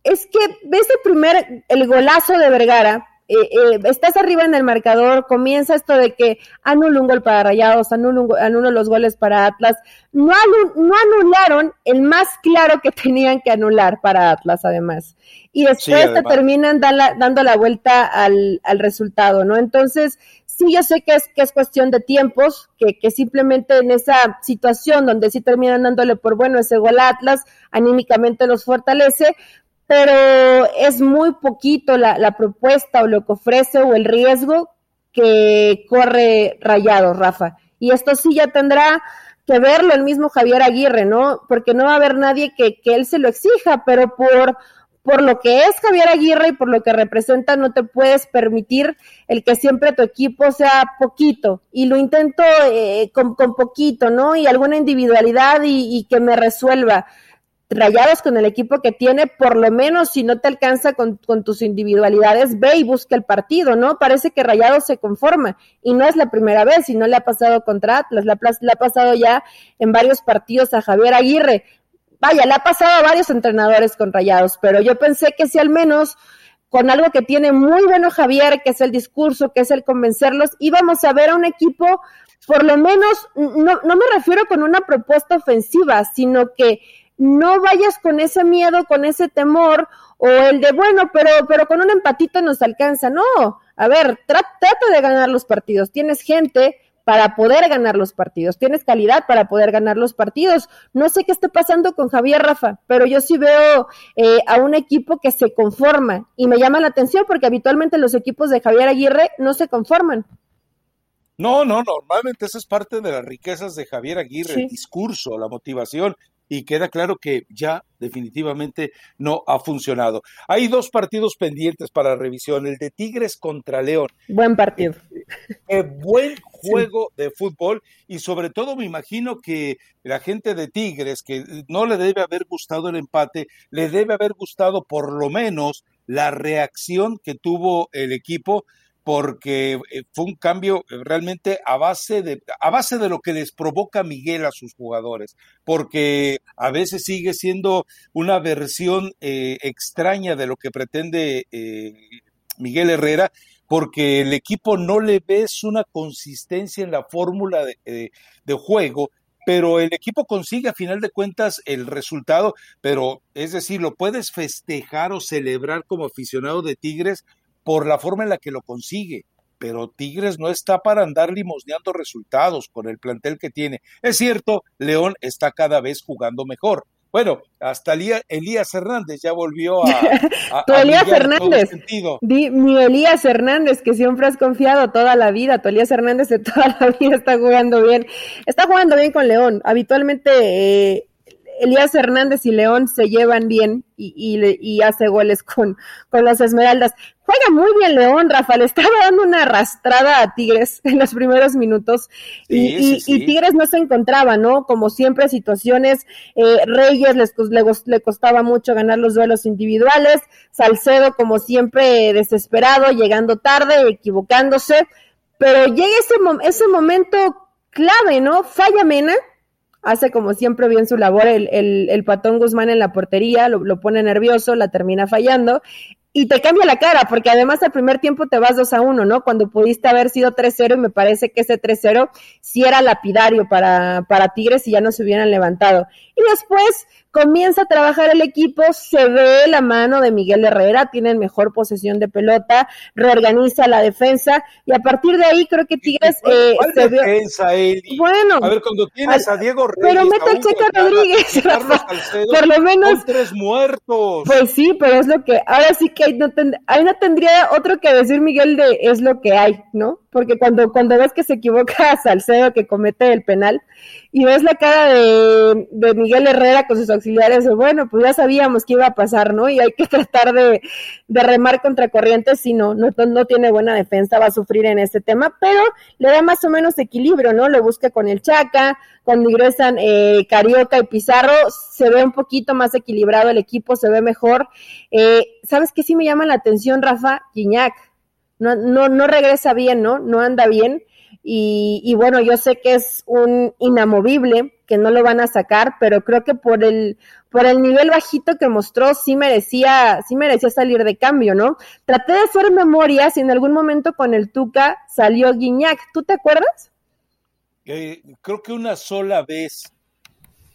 [0.04, 4.64] es que ves el primer, el golazo de Vergara, eh, eh, estás arriba en el
[4.64, 9.76] marcador, comienza esto de que anula un gol para Rayados, anula, los goles para Atlas,
[10.12, 10.32] no,
[10.76, 15.14] no anularon el más claro que tenían que anular para Atlas además.
[15.52, 19.56] Y después te terminan dando la vuelta al, al, resultado, ¿no?
[19.56, 23.90] Entonces, sí, yo sé que es, que es cuestión de tiempos, que, que simplemente en
[23.90, 29.36] esa situación donde sí terminan dándole por bueno ese gol a Atlas, anímicamente los fortalece,
[29.88, 34.70] pero es muy poquito la, la, propuesta o lo que ofrece o el riesgo
[35.12, 37.56] que corre Rayado, Rafa.
[37.80, 39.02] Y esto sí ya tendrá
[39.46, 41.40] que verlo el mismo Javier Aguirre, ¿no?
[41.48, 44.58] Porque no va a haber nadie que, que él se lo exija, pero por,
[45.02, 48.94] por lo que es Javier Aguirre y por lo que representa, no te puedes permitir
[49.26, 51.62] el que siempre tu equipo sea poquito.
[51.72, 54.36] Y lo intento eh, con, con, poquito, ¿no?
[54.36, 57.06] Y alguna individualidad y, y que me resuelva
[57.70, 61.60] Rayados con el equipo que tiene, por lo menos si no te alcanza con, tus
[61.60, 63.98] individualidades, ve y busca el partido, ¿no?
[63.98, 67.20] Parece que Rayados se conforma y no es la primera vez y no le ha
[67.20, 69.44] pasado contra Atlas, le ha, pasado ya
[69.78, 71.64] en varios partidos a Javier Aguirre.
[72.20, 75.68] Vaya, le ha pasado a varios entrenadores con Rayados, pero yo pensé que si al
[75.68, 76.16] menos
[76.70, 80.52] con algo que tiene muy bueno Javier, que es el discurso, que es el convencerlos,
[80.58, 82.00] íbamos a ver a un equipo,
[82.46, 86.80] por lo menos, no, no me refiero con una propuesta ofensiva, sino que
[87.18, 91.80] no vayas con ese miedo, con ese temor, o el de, bueno, pero, pero con
[91.80, 93.10] un empatito nos alcanza.
[93.10, 95.92] No, a ver, trata de ganar los partidos.
[95.92, 96.76] Tienes gente
[97.08, 100.68] para poder ganar los partidos, tienes calidad para poder ganar los partidos.
[100.92, 104.74] No sé qué está pasando con Javier Rafa, pero yo sí veo eh, a un
[104.74, 108.88] equipo que se conforma y me llama la atención porque habitualmente los equipos de Javier
[108.88, 110.26] Aguirre no se conforman.
[111.38, 115.48] No, no, normalmente esa es parte de las riquezas de Javier Aguirre, el discurso, la
[115.48, 116.14] motivación,
[116.48, 120.22] y queda claro que ya definitivamente no ha funcionado.
[120.46, 124.08] Hay dos partidos pendientes para revisión, el de Tigres contra León.
[124.28, 124.94] Buen partido.
[125.68, 131.22] Eh, buen juego de fútbol y sobre todo me imagino que la gente de Tigres,
[131.22, 135.84] que no le debe haber gustado el empate, le debe haber gustado por lo menos
[136.06, 138.64] la reacción que tuvo el equipo
[139.08, 143.32] porque eh, fue un cambio eh, realmente a base de a base de lo que
[143.32, 150.36] les provoca Miguel a sus jugadores, porque a veces sigue siendo una versión eh, extraña
[150.36, 151.46] de lo que pretende
[152.58, 153.32] Miguel Herrera,
[153.66, 158.12] porque el equipo no le ves una consistencia en la fórmula de,
[158.44, 159.10] de juego,
[159.46, 164.32] pero el equipo consigue a final de cuentas el resultado, pero es decir, lo puedes
[164.32, 167.24] festejar o celebrar como aficionado de Tigres
[167.68, 169.26] por la forma en la que lo consigue.
[169.58, 173.82] Pero Tigres no está para andar limosneando resultados con el plantel que tiene.
[174.00, 176.86] Es cierto, León está cada vez jugando mejor.
[177.12, 180.64] Bueno, hasta Elías Hernández ya volvió a.
[180.66, 181.68] tu Elías Hernández.
[182.22, 185.60] mi Elías Hernández, que siempre has confiado toda la vida.
[185.60, 188.06] Tu Elías Hernández de toda la vida está jugando bien.
[188.46, 189.60] Está jugando bien con León.
[189.62, 191.07] Habitualmente eh,
[191.60, 194.12] Elías Hernández y León se llevan bien y,
[194.60, 195.76] y, hace goles con,
[196.08, 196.92] con las Esmeraldas.
[197.20, 201.56] Juega muy bien León, Rafa, le estaba dando una arrastrada a Tigres en los primeros
[201.56, 202.08] minutos
[202.48, 204.64] y, Tigres no se encontraba, ¿no?
[204.64, 210.20] Como siempre, situaciones, eh, Reyes les, le, le costaba mucho ganar los duelos individuales,
[210.52, 214.86] Salcedo como siempre desesperado, llegando tarde, equivocándose,
[215.38, 216.14] pero llega ese,
[216.48, 218.42] ese momento clave, ¿no?
[218.42, 219.14] Falla Mena,
[219.82, 223.80] hace como siempre bien su labor el, el, patón Guzmán en la portería, lo, lo,
[223.80, 225.62] pone nervioso, la termina fallando
[226.12, 229.04] y te cambia la cara, porque además al primer tiempo te vas 2 a 1,
[229.04, 229.22] ¿no?
[229.22, 232.10] Cuando pudiste haber sido 3-0 y me parece que ese 3-0
[232.40, 235.86] sí era lapidario para, para Tigres y ya no se hubieran levantado.
[236.16, 241.18] Y después comienza a trabajar el equipo, se ve la mano de Miguel Herrera, tienen
[241.18, 246.16] mejor posesión de pelota, reorganiza la defensa y a partir de ahí creo que Tigres
[246.24, 247.48] eh, se defensa,
[247.96, 251.42] Bueno, a ver cuando tienes a Diego Reyes, pero mete a Checa Rodríguez,
[252.30, 254.24] por lo menos tres muertos.
[254.26, 256.32] Pues sí, pero es lo que ahora sí que ahí no,
[256.66, 260.00] ahí no tendría otro que decir Miguel de es lo que hay, ¿no?
[260.18, 263.62] Porque cuando cuando ves que se equivoca Salcedo que comete el penal
[264.10, 268.64] y ves la cara de, de Miguel Herrera con sus auxiliares, bueno, pues ya sabíamos
[268.64, 269.48] que iba a pasar, ¿no?
[269.48, 270.60] Y hay que tratar de,
[271.06, 274.80] de remar contra corriente, si no, no, no tiene buena defensa, va a sufrir en
[274.80, 275.62] este tema, pero
[275.98, 277.48] le da más o menos equilibrio, ¿no?
[277.48, 281.32] Lo busca con el Chaca, cuando ingresan eh, Carioca y Pizarro,
[281.70, 284.48] se ve un poquito más equilibrado el equipo, se ve mejor.
[284.90, 287.22] Eh, ¿Sabes qué sí me llama la atención, Rafa?
[287.34, 287.87] Guiñac.
[288.38, 289.98] No, no, no regresa bien, ¿no?
[289.98, 290.82] No anda bien.
[291.30, 296.02] Y, bueno, yo sé que es un inamovible, que no lo van a sacar, pero
[296.02, 296.96] creo que por el,
[297.28, 301.58] por el nivel bajito que mostró, sí merecía, sí merecía salir de cambio, ¿no?
[301.84, 305.78] Traté de hacer memoria si en algún momento con el Tuca salió Guiñac.
[305.92, 306.70] ¿Tú te acuerdas?
[307.66, 309.70] Eh, creo que una sola vez.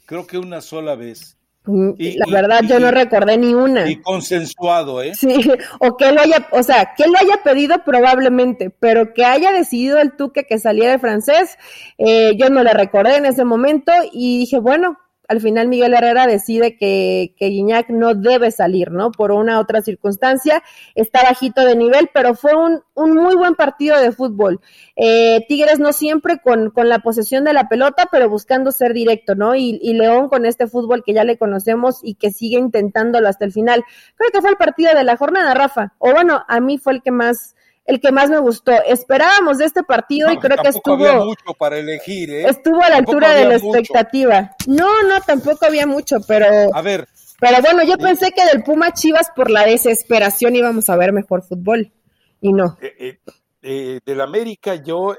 [0.08, 1.38] Creo que una sola vez.
[1.66, 3.90] Mm, la verdad, yo no recordé ni una.
[3.90, 5.14] Y consensuado, ¿eh?
[5.16, 5.28] Sí,
[5.80, 10.00] o que lo haya, o sea, que lo haya pedido probablemente, pero que haya decidido
[10.00, 11.58] el Tuque que saliera el francés,
[11.98, 16.28] eh, yo no le recordé en ese momento y dije, bueno, al final Miguel Herrera
[16.28, 19.12] decide que, que Guiñac no debe salir, ¿no?
[19.12, 20.64] Por una otra circunstancia,
[20.96, 24.60] está bajito de nivel, pero fue un, un muy buen partido de fútbol.
[24.96, 29.36] Eh, Tigres no siempre con, con, la posesión de la pelota, pero buscando ser directo,
[29.36, 29.56] ¿no?
[29.56, 33.46] Y, y, León con este fútbol que ya le conocemos y que sigue intentándolo hasta
[33.46, 33.84] el final.
[34.16, 35.94] Creo que fue el partido de la jornada, Rafa.
[36.00, 37.56] O bueno, a mí fue el que más
[37.86, 38.72] el que más me gustó.
[38.88, 42.46] Esperábamos de este partido y creo que estuvo mucho para elegir, ¿eh?
[42.48, 44.52] Estuvo a la altura de la expectativa.
[44.68, 47.08] No, no, tampoco había mucho, pero A ver,
[47.40, 51.44] pero bueno, yo pensé que del Puma Chivas por la desesperación íbamos a ver mejor
[51.44, 51.92] fútbol
[52.40, 52.78] y no.
[52.82, 53.20] Eh, eh,
[53.62, 55.16] eh, del América yo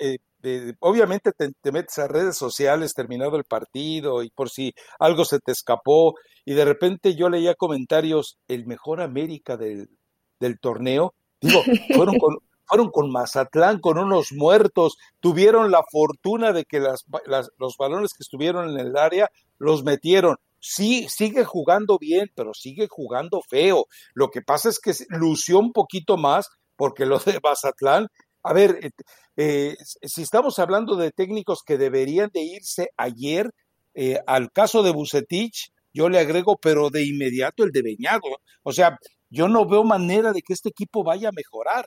[0.81, 5.53] obviamente te, metes a redes sociales terminado el partido y por si algo se te
[5.53, 9.89] escapó y de repente yo leía comentarios el mejor América del,
[10.41, 11.63] del torneo digo
[11.95, 17.05] fueron con fueron con Mazatlán, con unos muertos, tuvieron la fortuna de que las,
[17.59, 20.37] los balones que estuvieron en el área los metieron.
[20.61, 23.87] Sí, sigue jugando bien, pero sigue jugando feo.
[24.15, 28.09] Lo que pasa es que lució un poquito más porque lo de Mazatlán,
[28.43, 28.91] a ver, eh,
[29.37, 33.51] eh, si estamos hablando de técnicos que deberían de irse ayer,
[33.95, 38.23] eh, al caso de Bucetich, yo le agrego, pero de inmediato el de Beñado.
[38.63, 38.99] O sea,
[39.31, 41.87] yo no veo manera de que este equipo vaya a mejorar.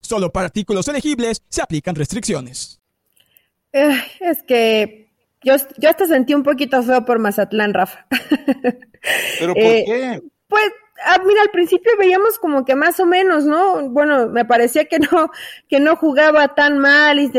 [0.00, 2.80] Solo para artículos elegibles se aplican restricciones.
[3.72, 5.08] es que
[5.42, 8.06] yo, yo hasta sentí un poquito feo por Mazatlán, Rafa.
[9.38, 10.22] ¿Pero por eh, qué?
[10.48, 10.72] Pues,
[11.04, 13.88] ah, mira, al principio veíamos como que más o menos, ¿no?
[13.90, 15.30] Bueno, me parecía que no,
[15.68, 17.30] que no jugaba tan mal y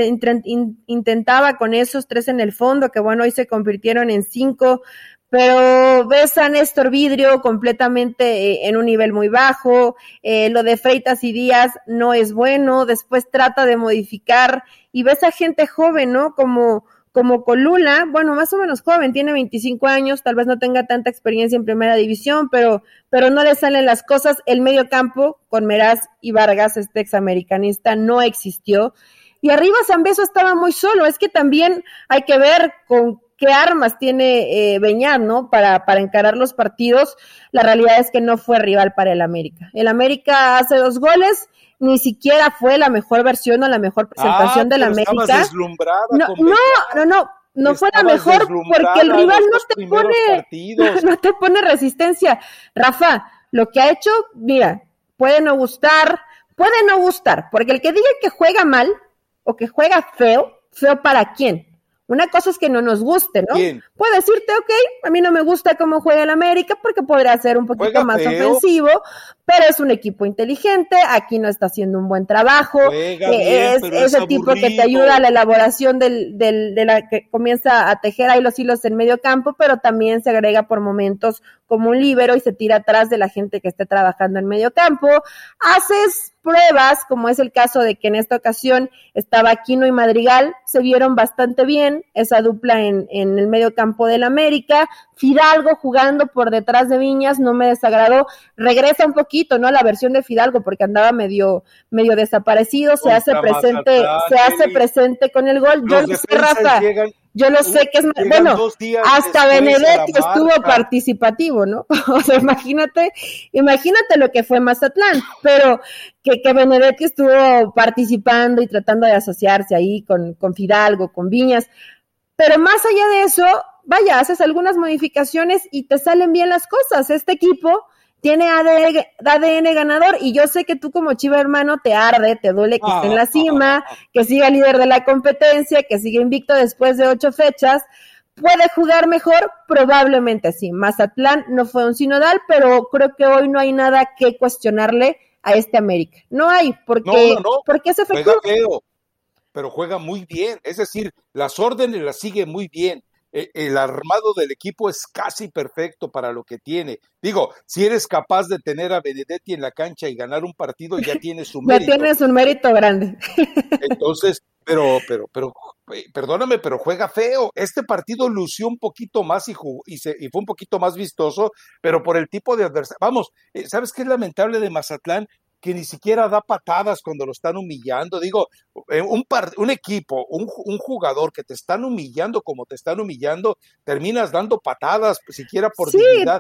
[0.88, 4.82] intentaba con esos tres en el fondo, que bueno, hoy se convirtieron en cinco,
[5.30, 10.78] pero ves a Néstor Vidrio completamente eh, en un nivel muy bajo, eh, lo de
[10.78, 16.12] Freitas y Díaz no es bueno, después trata de modificar y ves a gente joven,
[16.12, 16.34] ¿no?
[16.34, 20.88] Como, como Colula, bueno, más o menos joven, tiene 25 años, tal vez no tenga
[20.88, 24.38] tanta experiencia en primera división, pero, pero no le salen las cosas.
[24.48, 28.94] El medio campo con Meraz y Vargas, este examericanista, no existió.
[29.42, 33.98] Y arriba Zambeso estaba muy solo, es que también hay que ver con qué armas
[33.98, 35.50] tiene eh, Beñat, ¿no?
[35.50, 37.16] Para, para encarar los partidos.
[37.52, 39.70] La realidad es que no fue rival para el América.
[39.74, 44.68] El América hace dos goles, ni siquiera fue la mejor versión o la mejor presentación
[44.68, 45.14] ah, del América.
[46.12, 46.56] No, no,
[46.96, 50.48] no, no, no fue la mejor porque el rival no te pone,
[51.04, 52.40] no te pone resistencia.
[52.76, 54.84] Rafa, lo que ha hecho, mira,
[55.16, 56.20] puede no gustar,
[56.56, 58.90] puede no gustar, porque el que diga que juega mal
[59.44, 61.69] o que juega feo, feo para quién?
[62.10, 63.54] Una cosa es que no nos guste, ¿no?
[63.96, 64.72] Puede decirte, ok,
[65.04, 68.20] a mí no me gusta cómo juega el América porque podría ser un poquito más
[68.20, 68.90] ofensivo,
[69.46, 74.26] pero es un equipo inteligente, aquí no está haciendo un buen trabajo, eh, es ese
[74.26, 78.32] tipo que te ayuda a la elaboración del, del, de la que comienza a tejer
[78.32, 82.36] ahí los hilos en medio campo, pero también se agrega por momentos como un líbero
[82.36, 85.08] y se tira atrás de la gente que esté trabajando en medio campo.
[85.60, 90.56] Haces pruebas, como es el caso de que en esta ocasión estaba Aquino y Madrigal,
[90.66, 96.28] se vieron bastante bien, esa dupla en, en el medio campo del América, Fidalgo jugando
[96.28, 99.70] por detrás de Viñas, no me desagradó, regresa un poquito, ¿no?
[99.70, 105.32] La versión de Fidalgo, porque andaba medio, medio desaparecido, se hace presente, se hace presente
[105.32, 106.82] con el gol, yo no sé, Rafa,
[107.34, 108.58] yo lo sé que es bueno,
[109.06, 111.86] hasta Benedetti estuvo participativo, ¿no?
[112.08, 113.12] o sea, imagínate,
[113.52, 115.80] imagínate lo que fue Mazatlán, pero
[116.24, 121.70] que, que Benedetti estuvo participando y tratando de asociarse ahí con, con Fidalgo, con Viñas,
[122.36, 123.46] pero más allá de eso,
[123.84, 127.10] vaya, haces algunas modificaciones y te salen bien las cosas.
[127.10, 127.86] Este equipo
[128.22, 132.80] tiene ADN, ganador y yo sé que tú como chiva hermano te arde, te duele
[132.80, 136.98] que esté en la cima, que siga líder de la competencia, que siga invicto después
[136.98, 137.84] de ocho fechas.
[138.36, 139.52] ¿Puede jugar mejor?
[139.68, 140.72] Probablemente sí.
[140.72, 145.54] Mazatlán no fue un sinodal, pero creo que hoy no hay nada que cuestionarle a
[145.54, 146.20] este América.
[146.30, 148.84] No hay, porque, porque es efectivo.
[149.52, 150.60] pero juega muy bien.
[150.64, 156.10] Es decir, las órdenes las sigue muy bien el armado del equipo es casi perfecto
[156.10, 157.00] para lo que tiene.
[157.22, 161.00] Digo, si eres capaz de tener a Benedetti en la cancha y ganar un partido,
[161.00, 161.92] ya tienes un mérito.
[161.92, 163.18] Ya tienes un mérito grande.
[163.82, 165.54] Entonces, pero, pero, pero,
[165.94, 167.52] eh, perdóname, pero juega feo.
[167.56, 169.56] Este partido lució un poquito más y,
[169.86, 171.52] y, se, y fue un poquito más vistoso,
[171.82, 172.98] pero por el tipo de adversario.
[173.02, 175.28] Vamos, eh, ¿sabes qué es lamentable de Mazatlán?
[175.60, 178.20] Que ni siquiera da patadas cuando lo están humillando.
[178.20, 178.48] Digo,
[178.90, 179.26] eh, un,
[179.58, 184.60] un equipo, un, un, jugador que te están humillando como te están humillando, terminas dando
[184.60, 186.00] patadas, siquiera por sí,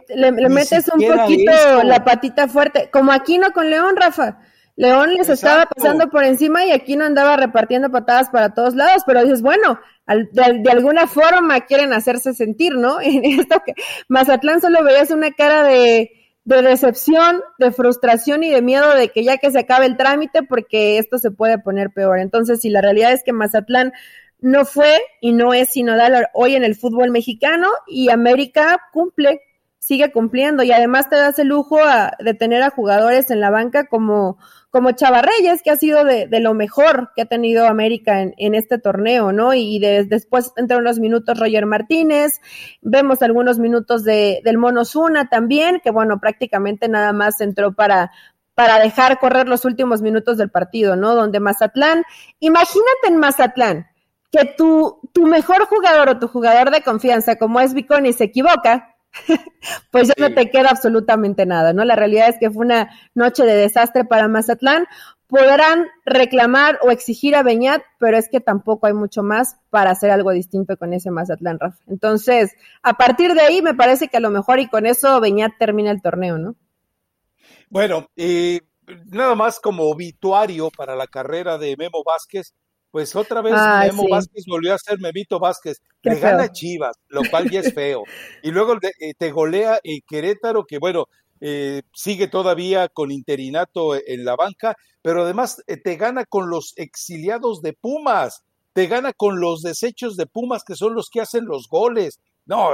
[0.10, 1.52] Le, metes un poquito
[1.84, 4.40] la patita fuerte, como aquí no con León, Rafa.
[4.76, 9.04] León les estaba pasando por encima y aquí no andaba repartiendo patadas para todos lados,
[9.06, 13.02] pero dices, bueno, de, de, alguna forma quieren hacerse sentir, ¿no?
[13.02, 13.74] En esto que
[14.08, 16.12] Mazatlán solo veías una cara de
[16.46, 20.44] de decepción, de frustración y de miedo de que ya que se acabe el trámite
[20.44, 22.20] porque esto se puede poner peor.
[22.20, 23.94] Entonces, si la realidad es que Mazatlán
[24.40, 29.42] no fue y no es sinodal hoy en el fútbol mexicano y América cumple,
[29.80, 31.78] sigue cumpliendo y además te das el lujo
[32.20, 34.38] de tener a jugadores en la banca como
[34.70, 39.32] como Chavarreyes, que ha sido de, lo mejor que ha tenido América en, este torneo,
[39.32, 39.54] ¿no?
[39.54, 42.40] Y después entre unos minutos Roger Martínez,
[42.82, 48.12] vemos algunos minutos de, del Mono Zuna también, que bueno, prácticamente nada más entró para,
[48.54, 51.16] para dejar correr los últimos minutos del partido, ¿no?
[51.16, 52.04] Donde Mazatlán,
[52.40, 53.88] imagínate en Mazatlán,
[54.32, 58.96] que tu, tu mejor jugador o tu jugador de confianza, como es Viconi, se equivoca,
[59.92, 61.84] pues ya no te queda absolutamente nada, ¿no?
[61.86, 64.86] La realidad es que fue una noche de desastre para Mazatlán.
[65.28, 70.10] Podrán reclamar o exigir a Beñat, pero es que tampoco hay mucho más para hacer
[70.10, 71.78] algo distinto con ese Mazatlán, Rafa.
[71.88, 75.52] Entonces, a partir de ahí, me parece que a lo mejor y con eso Beñat
[75.60, 76.56] termina el torneo, ¿no?
[77.70, 78.60] Bueno, y
[79.06, 82.54] nada más como obituario para la carrera de Memo Vázquez,
[82.92, 85.82] pues otra vez Memo Vázquez volvió a ser Memito Vázquez.
[86.02, 88.04] le gana Chivas, lo cual ya es feo.
[88.44, 91.06] y luego eh, te golea el Querétaro, que bueno,
[91.42, 96.74] eh, sigue todavía con interinato en la banca, pero además eh, te gana con los
[96.78, 101.46] exiliados de Pumas, te gana con los desechos de Pumas, que son los que hacen
[101.46, 102.20] los goles.
[102.46, 102.70] No,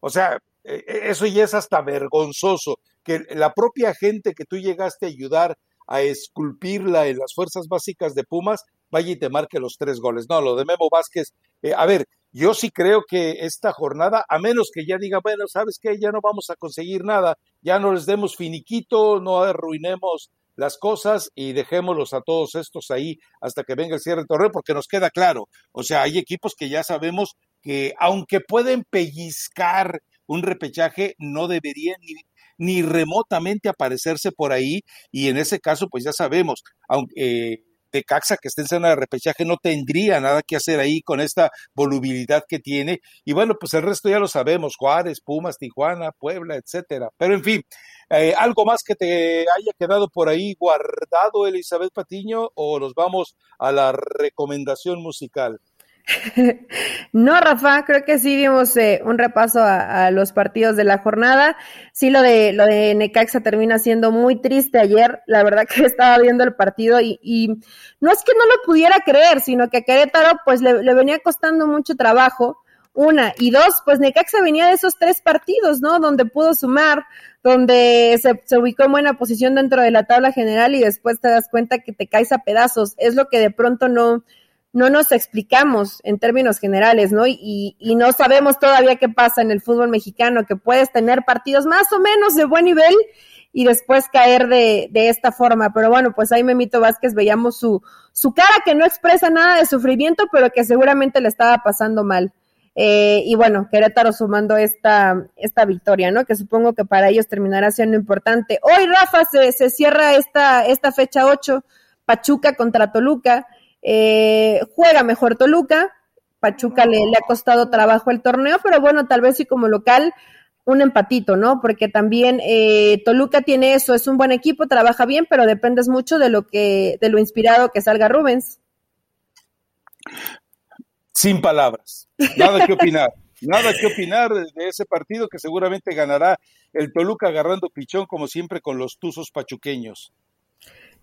[0.00, 5.08] o sea, eso ya es hasta vergonzoso, que la propia gente que tú llegaste a
[5.08, 5.56] ayudar
[5.86, 10.26] a esculpirla en las fuerzas básicas de Pumas, vaya y te marque los tres goles.
[10.28, 11.32] No, lo de Memo Vázquez,
[11.62, 15.44] eh, a ver, yo sí creo que esta jornada, a menos que ya diga, bueno,
[15.48, 15.98] ¿sabes qué?
[15.98, 21.30] Ya no vamos a conseguir nada, ya no les demos finiquito, no arruinemos las cosas
[21.34, 24.86] y dejémoslos a todos estos ahí hasta que venga el cierre del torneo, porque nos
[24.86, 31.14] queda claro, o sea, hay equipos que ya sabemos que aunque pueden pellizcar un repechaje,
[31.18, 32.14] no deberían ni,
[32.58, 34.80] ni remotamente aparecerse por ahí
[35.10, 37.14] y en ese caso, pues ya sabemos, aunque...
[37.52, 37.62] Eh,
[38.04, 41.50] Caxa que esté en zona de repechaje no tendría nada que hacer ahí con esta
[41.74, 43.00] volubilidad que tiene.
[43.24, 47.10] Y bueno, pues el resto ya lo sabemos, Juárez, Pumas, Tijuana, Puebla, etcétera.
[47.16, 47.62] Pero en fin,
[48.10, 53.36] eh, ¿algo más que te haya quedado por ahí guardado, Elizabeth Patiño, o nos vamos
[53.58, 55.60] a la recomendación musical?
[57.12, 61.56] No, Rafa, creo que sí dimos eh, un repaso a, los partidos de la jornada.
[61.92, 65.22] Sí, lo de lo de Necaxa termina siendo muy triste ayer.
[65.26, 67.48] La verdad que estaba viendo el partido y, y
[68.00, 71.18] no es que no lo pudiera creer, sino que a Querétaro pues le, le, venía
[71.18, 72.58] costando mucho trabajo.
[72.92, 75.98] Una y dos, pues Necaxa venía de esos tres partidos, ¿no?
[75.98, 77.04] Donde pudo sumar,
[77.42, 81.28] donde se, se ubicó en buena posición dentro de la tabla general y después te
[81.28, 82.94] das cuenta que te caes a pedazos.
[82.96, 84.24] Es lo que de pronto no,
[84.76, 87.26] no nos explicamos en términos generales, ¿no?
[87.26, 91.64] Y, y, no sabemos todavía qué pasa en el fútbol mexicano, que puedes tener partidos
[91.64, 92.94] más o menos de buen nivel
[93.54, 95.72] y después caer de, de esta forma.
[95.72, 99.64] Pero bueno, pues ahí Memito Vázquez veíamos su, su cara que no expresa nada de
[99.64, 102.34] sufrimiento, pero que seguramente le estaba pasando mal.
[102.74, 106.26] Eh, y bueno, Querétaro sumando esta, esta victoria, ¿no?
[106.26, 108.58] Que supongo que para ellos terminará siendo importante.
[108.60, 111.64] Hoy, Rafa, se, se cierra esta, esta fecha 8,
[112.04, 113.46] Pachuca contra Toluca.
[113.88, 115.92] Eh, juega mejor Toluca,
[116.40, 120.12] Pachuca le, le, ha costado trabajo el torneo, pero bueno, tal vez sí como local
[120.64, 121.60] un empatito, ¿no?
[121.60, 126.18] Porque también eh, Toluca tiene eso, es un buen equipo, trabaja bien, pero dependes mucho
[126.18, 128.58] de lo que, de lo inspirado que salga Rubens.
[131.12, 133.10] Sin palabras, nada que opinar.
[133.42, 136.40] Nada que opinar de ese partido que seguramente ganará
[136.72, 140.12] el Toluca agarrando pichón como siempre con los tuzos pachuqueños.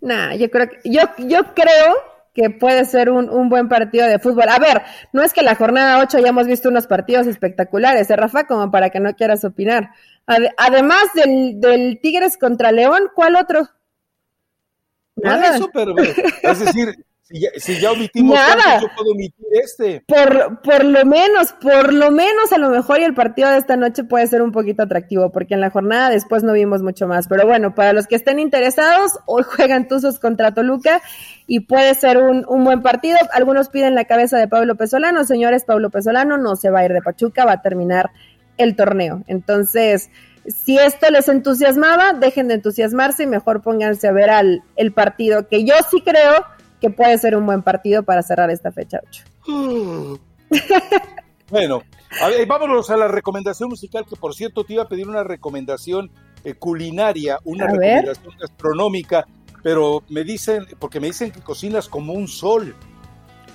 [0.01, 4.19] Nah, yo creo que, yo, yo creo que puede ser un, un, buen partido de
[4.19, 4.49] fútbol.
[4.49, 4.81] A ver,
[5.11, 8.45] no es que la jornada 8 hayamos visto unos partidos espectaculares, ¿eh, Rafa?
[8.45, 9.91] Como para que no quieras opinar.
[10.57, 13.69] además del, del, Tigres contra León, ¿cuál otro?
[15.15, 15.55] Nada.
[15.55, 18.81] Eso, pero, es decir, Si ya, omitimos Nada.
[18.81, 20.03] yo puedo omitir este.
[20.07, 23.77] Por, por lo menos, por lo menos a lo mejor y el partido de esta
[23.77, 27.29] noche puede ser un poquito atractivo, porque en la jornada después no vimos mucho más.
[27.29, 31.01] Pero bueno, para los que estén interesados, hoy juegan Tuzos contra Toluca
[31.47, 33.17] y puede ser un, un buen partido.
[33.31, 35.23] Algunos piden la cabeza de Pablo Pesolano.
[35.23, 38.11] Señores, Pablo Pesolano no se va a ir de Pachuca, va a terminar
[38.57, 39.23] el torneo.
[39.27, 40.09] Entonces,
[40.47, 45.47] si esto les entusiasmaba, dejen de entusiasmarse y mejor pónganse a ver al, el partido,
[45.47, 46.45] que yo sí creo
[46.83, 48.99] que puede ser un buen partido para cerrar esta fecha
[49.47, 50.19] 8.
[51.49, 51.81] bueno,
[52.21, 55.23] a ver, vámonos a la recomendación musical, que por cierto te iba a pedir una
[55.23, 56.11] recomendación
[56.43, 59.25] eh, culinaria, una recomendación gastronómica,
[59.63, 62.75] pero me dicen, porque me dicen que cocinas como un sol.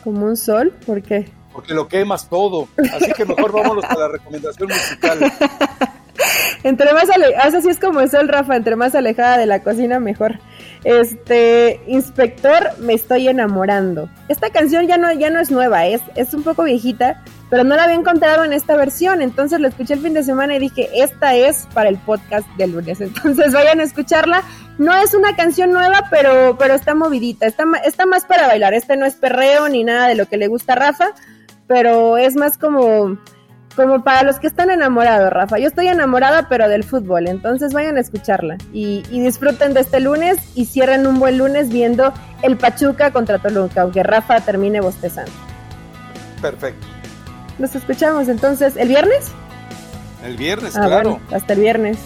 [0.03, 0.73] ¿Como un sol?
[0.87, 1.29] ¿Por qué?
[1.53, 2.67] Porque lo quemas todo.
[2.95, 5.19] Así que mejor vámonos a la recomendación musical.
[6.63, 10.01] entre más alejada, así es como es el Rafa, entre más alejada de la cocina,
[10.01, 10.39] mejor.
[10.85, 14.09] Este, Inspector, me estoy enamorando.
[14.29, 17.77] Esta canción ya no, ya no es nueva, es, es un poco viejita, pero no
[17.77, 19.23] la había encontrado en esta versión.
[19.23, 22.73] Entonces la escuché el fin de semana y dije, esta es para el podcast del
[22.73, 23.01] lunes.
[23.03, 24.43] Entonces vayan a escucharla.
[24.79, 28.75] No es una canción nueva, pero, pero está movidita, está, está más para bailar.
[28.75, 31.09] Este no es perreo ni nada de lo que le gusta a Rafa,
[31.67, 33.19] pero es más como
[33.79, 35.57] como para los que están enamorados, Rafa.
[35.61, 40.37] Yo estoy enamorada, pero del fútbol, entonces vayan a escucharla y, disfruten de este lunes
[40.57, 42.13] y cierren un buen lunes viendo
[42.43, 45.31] el Pachuca contra Toluca, aunque Rafa termine bostezando.
[46.43, 46.89] Perfecto.
[47.61, 49.31] Nos escuchamos entonces el viernes.
[50.25, 51.21] El viernes, ah, claro.
[51.31, 51.99] hasta el viernes.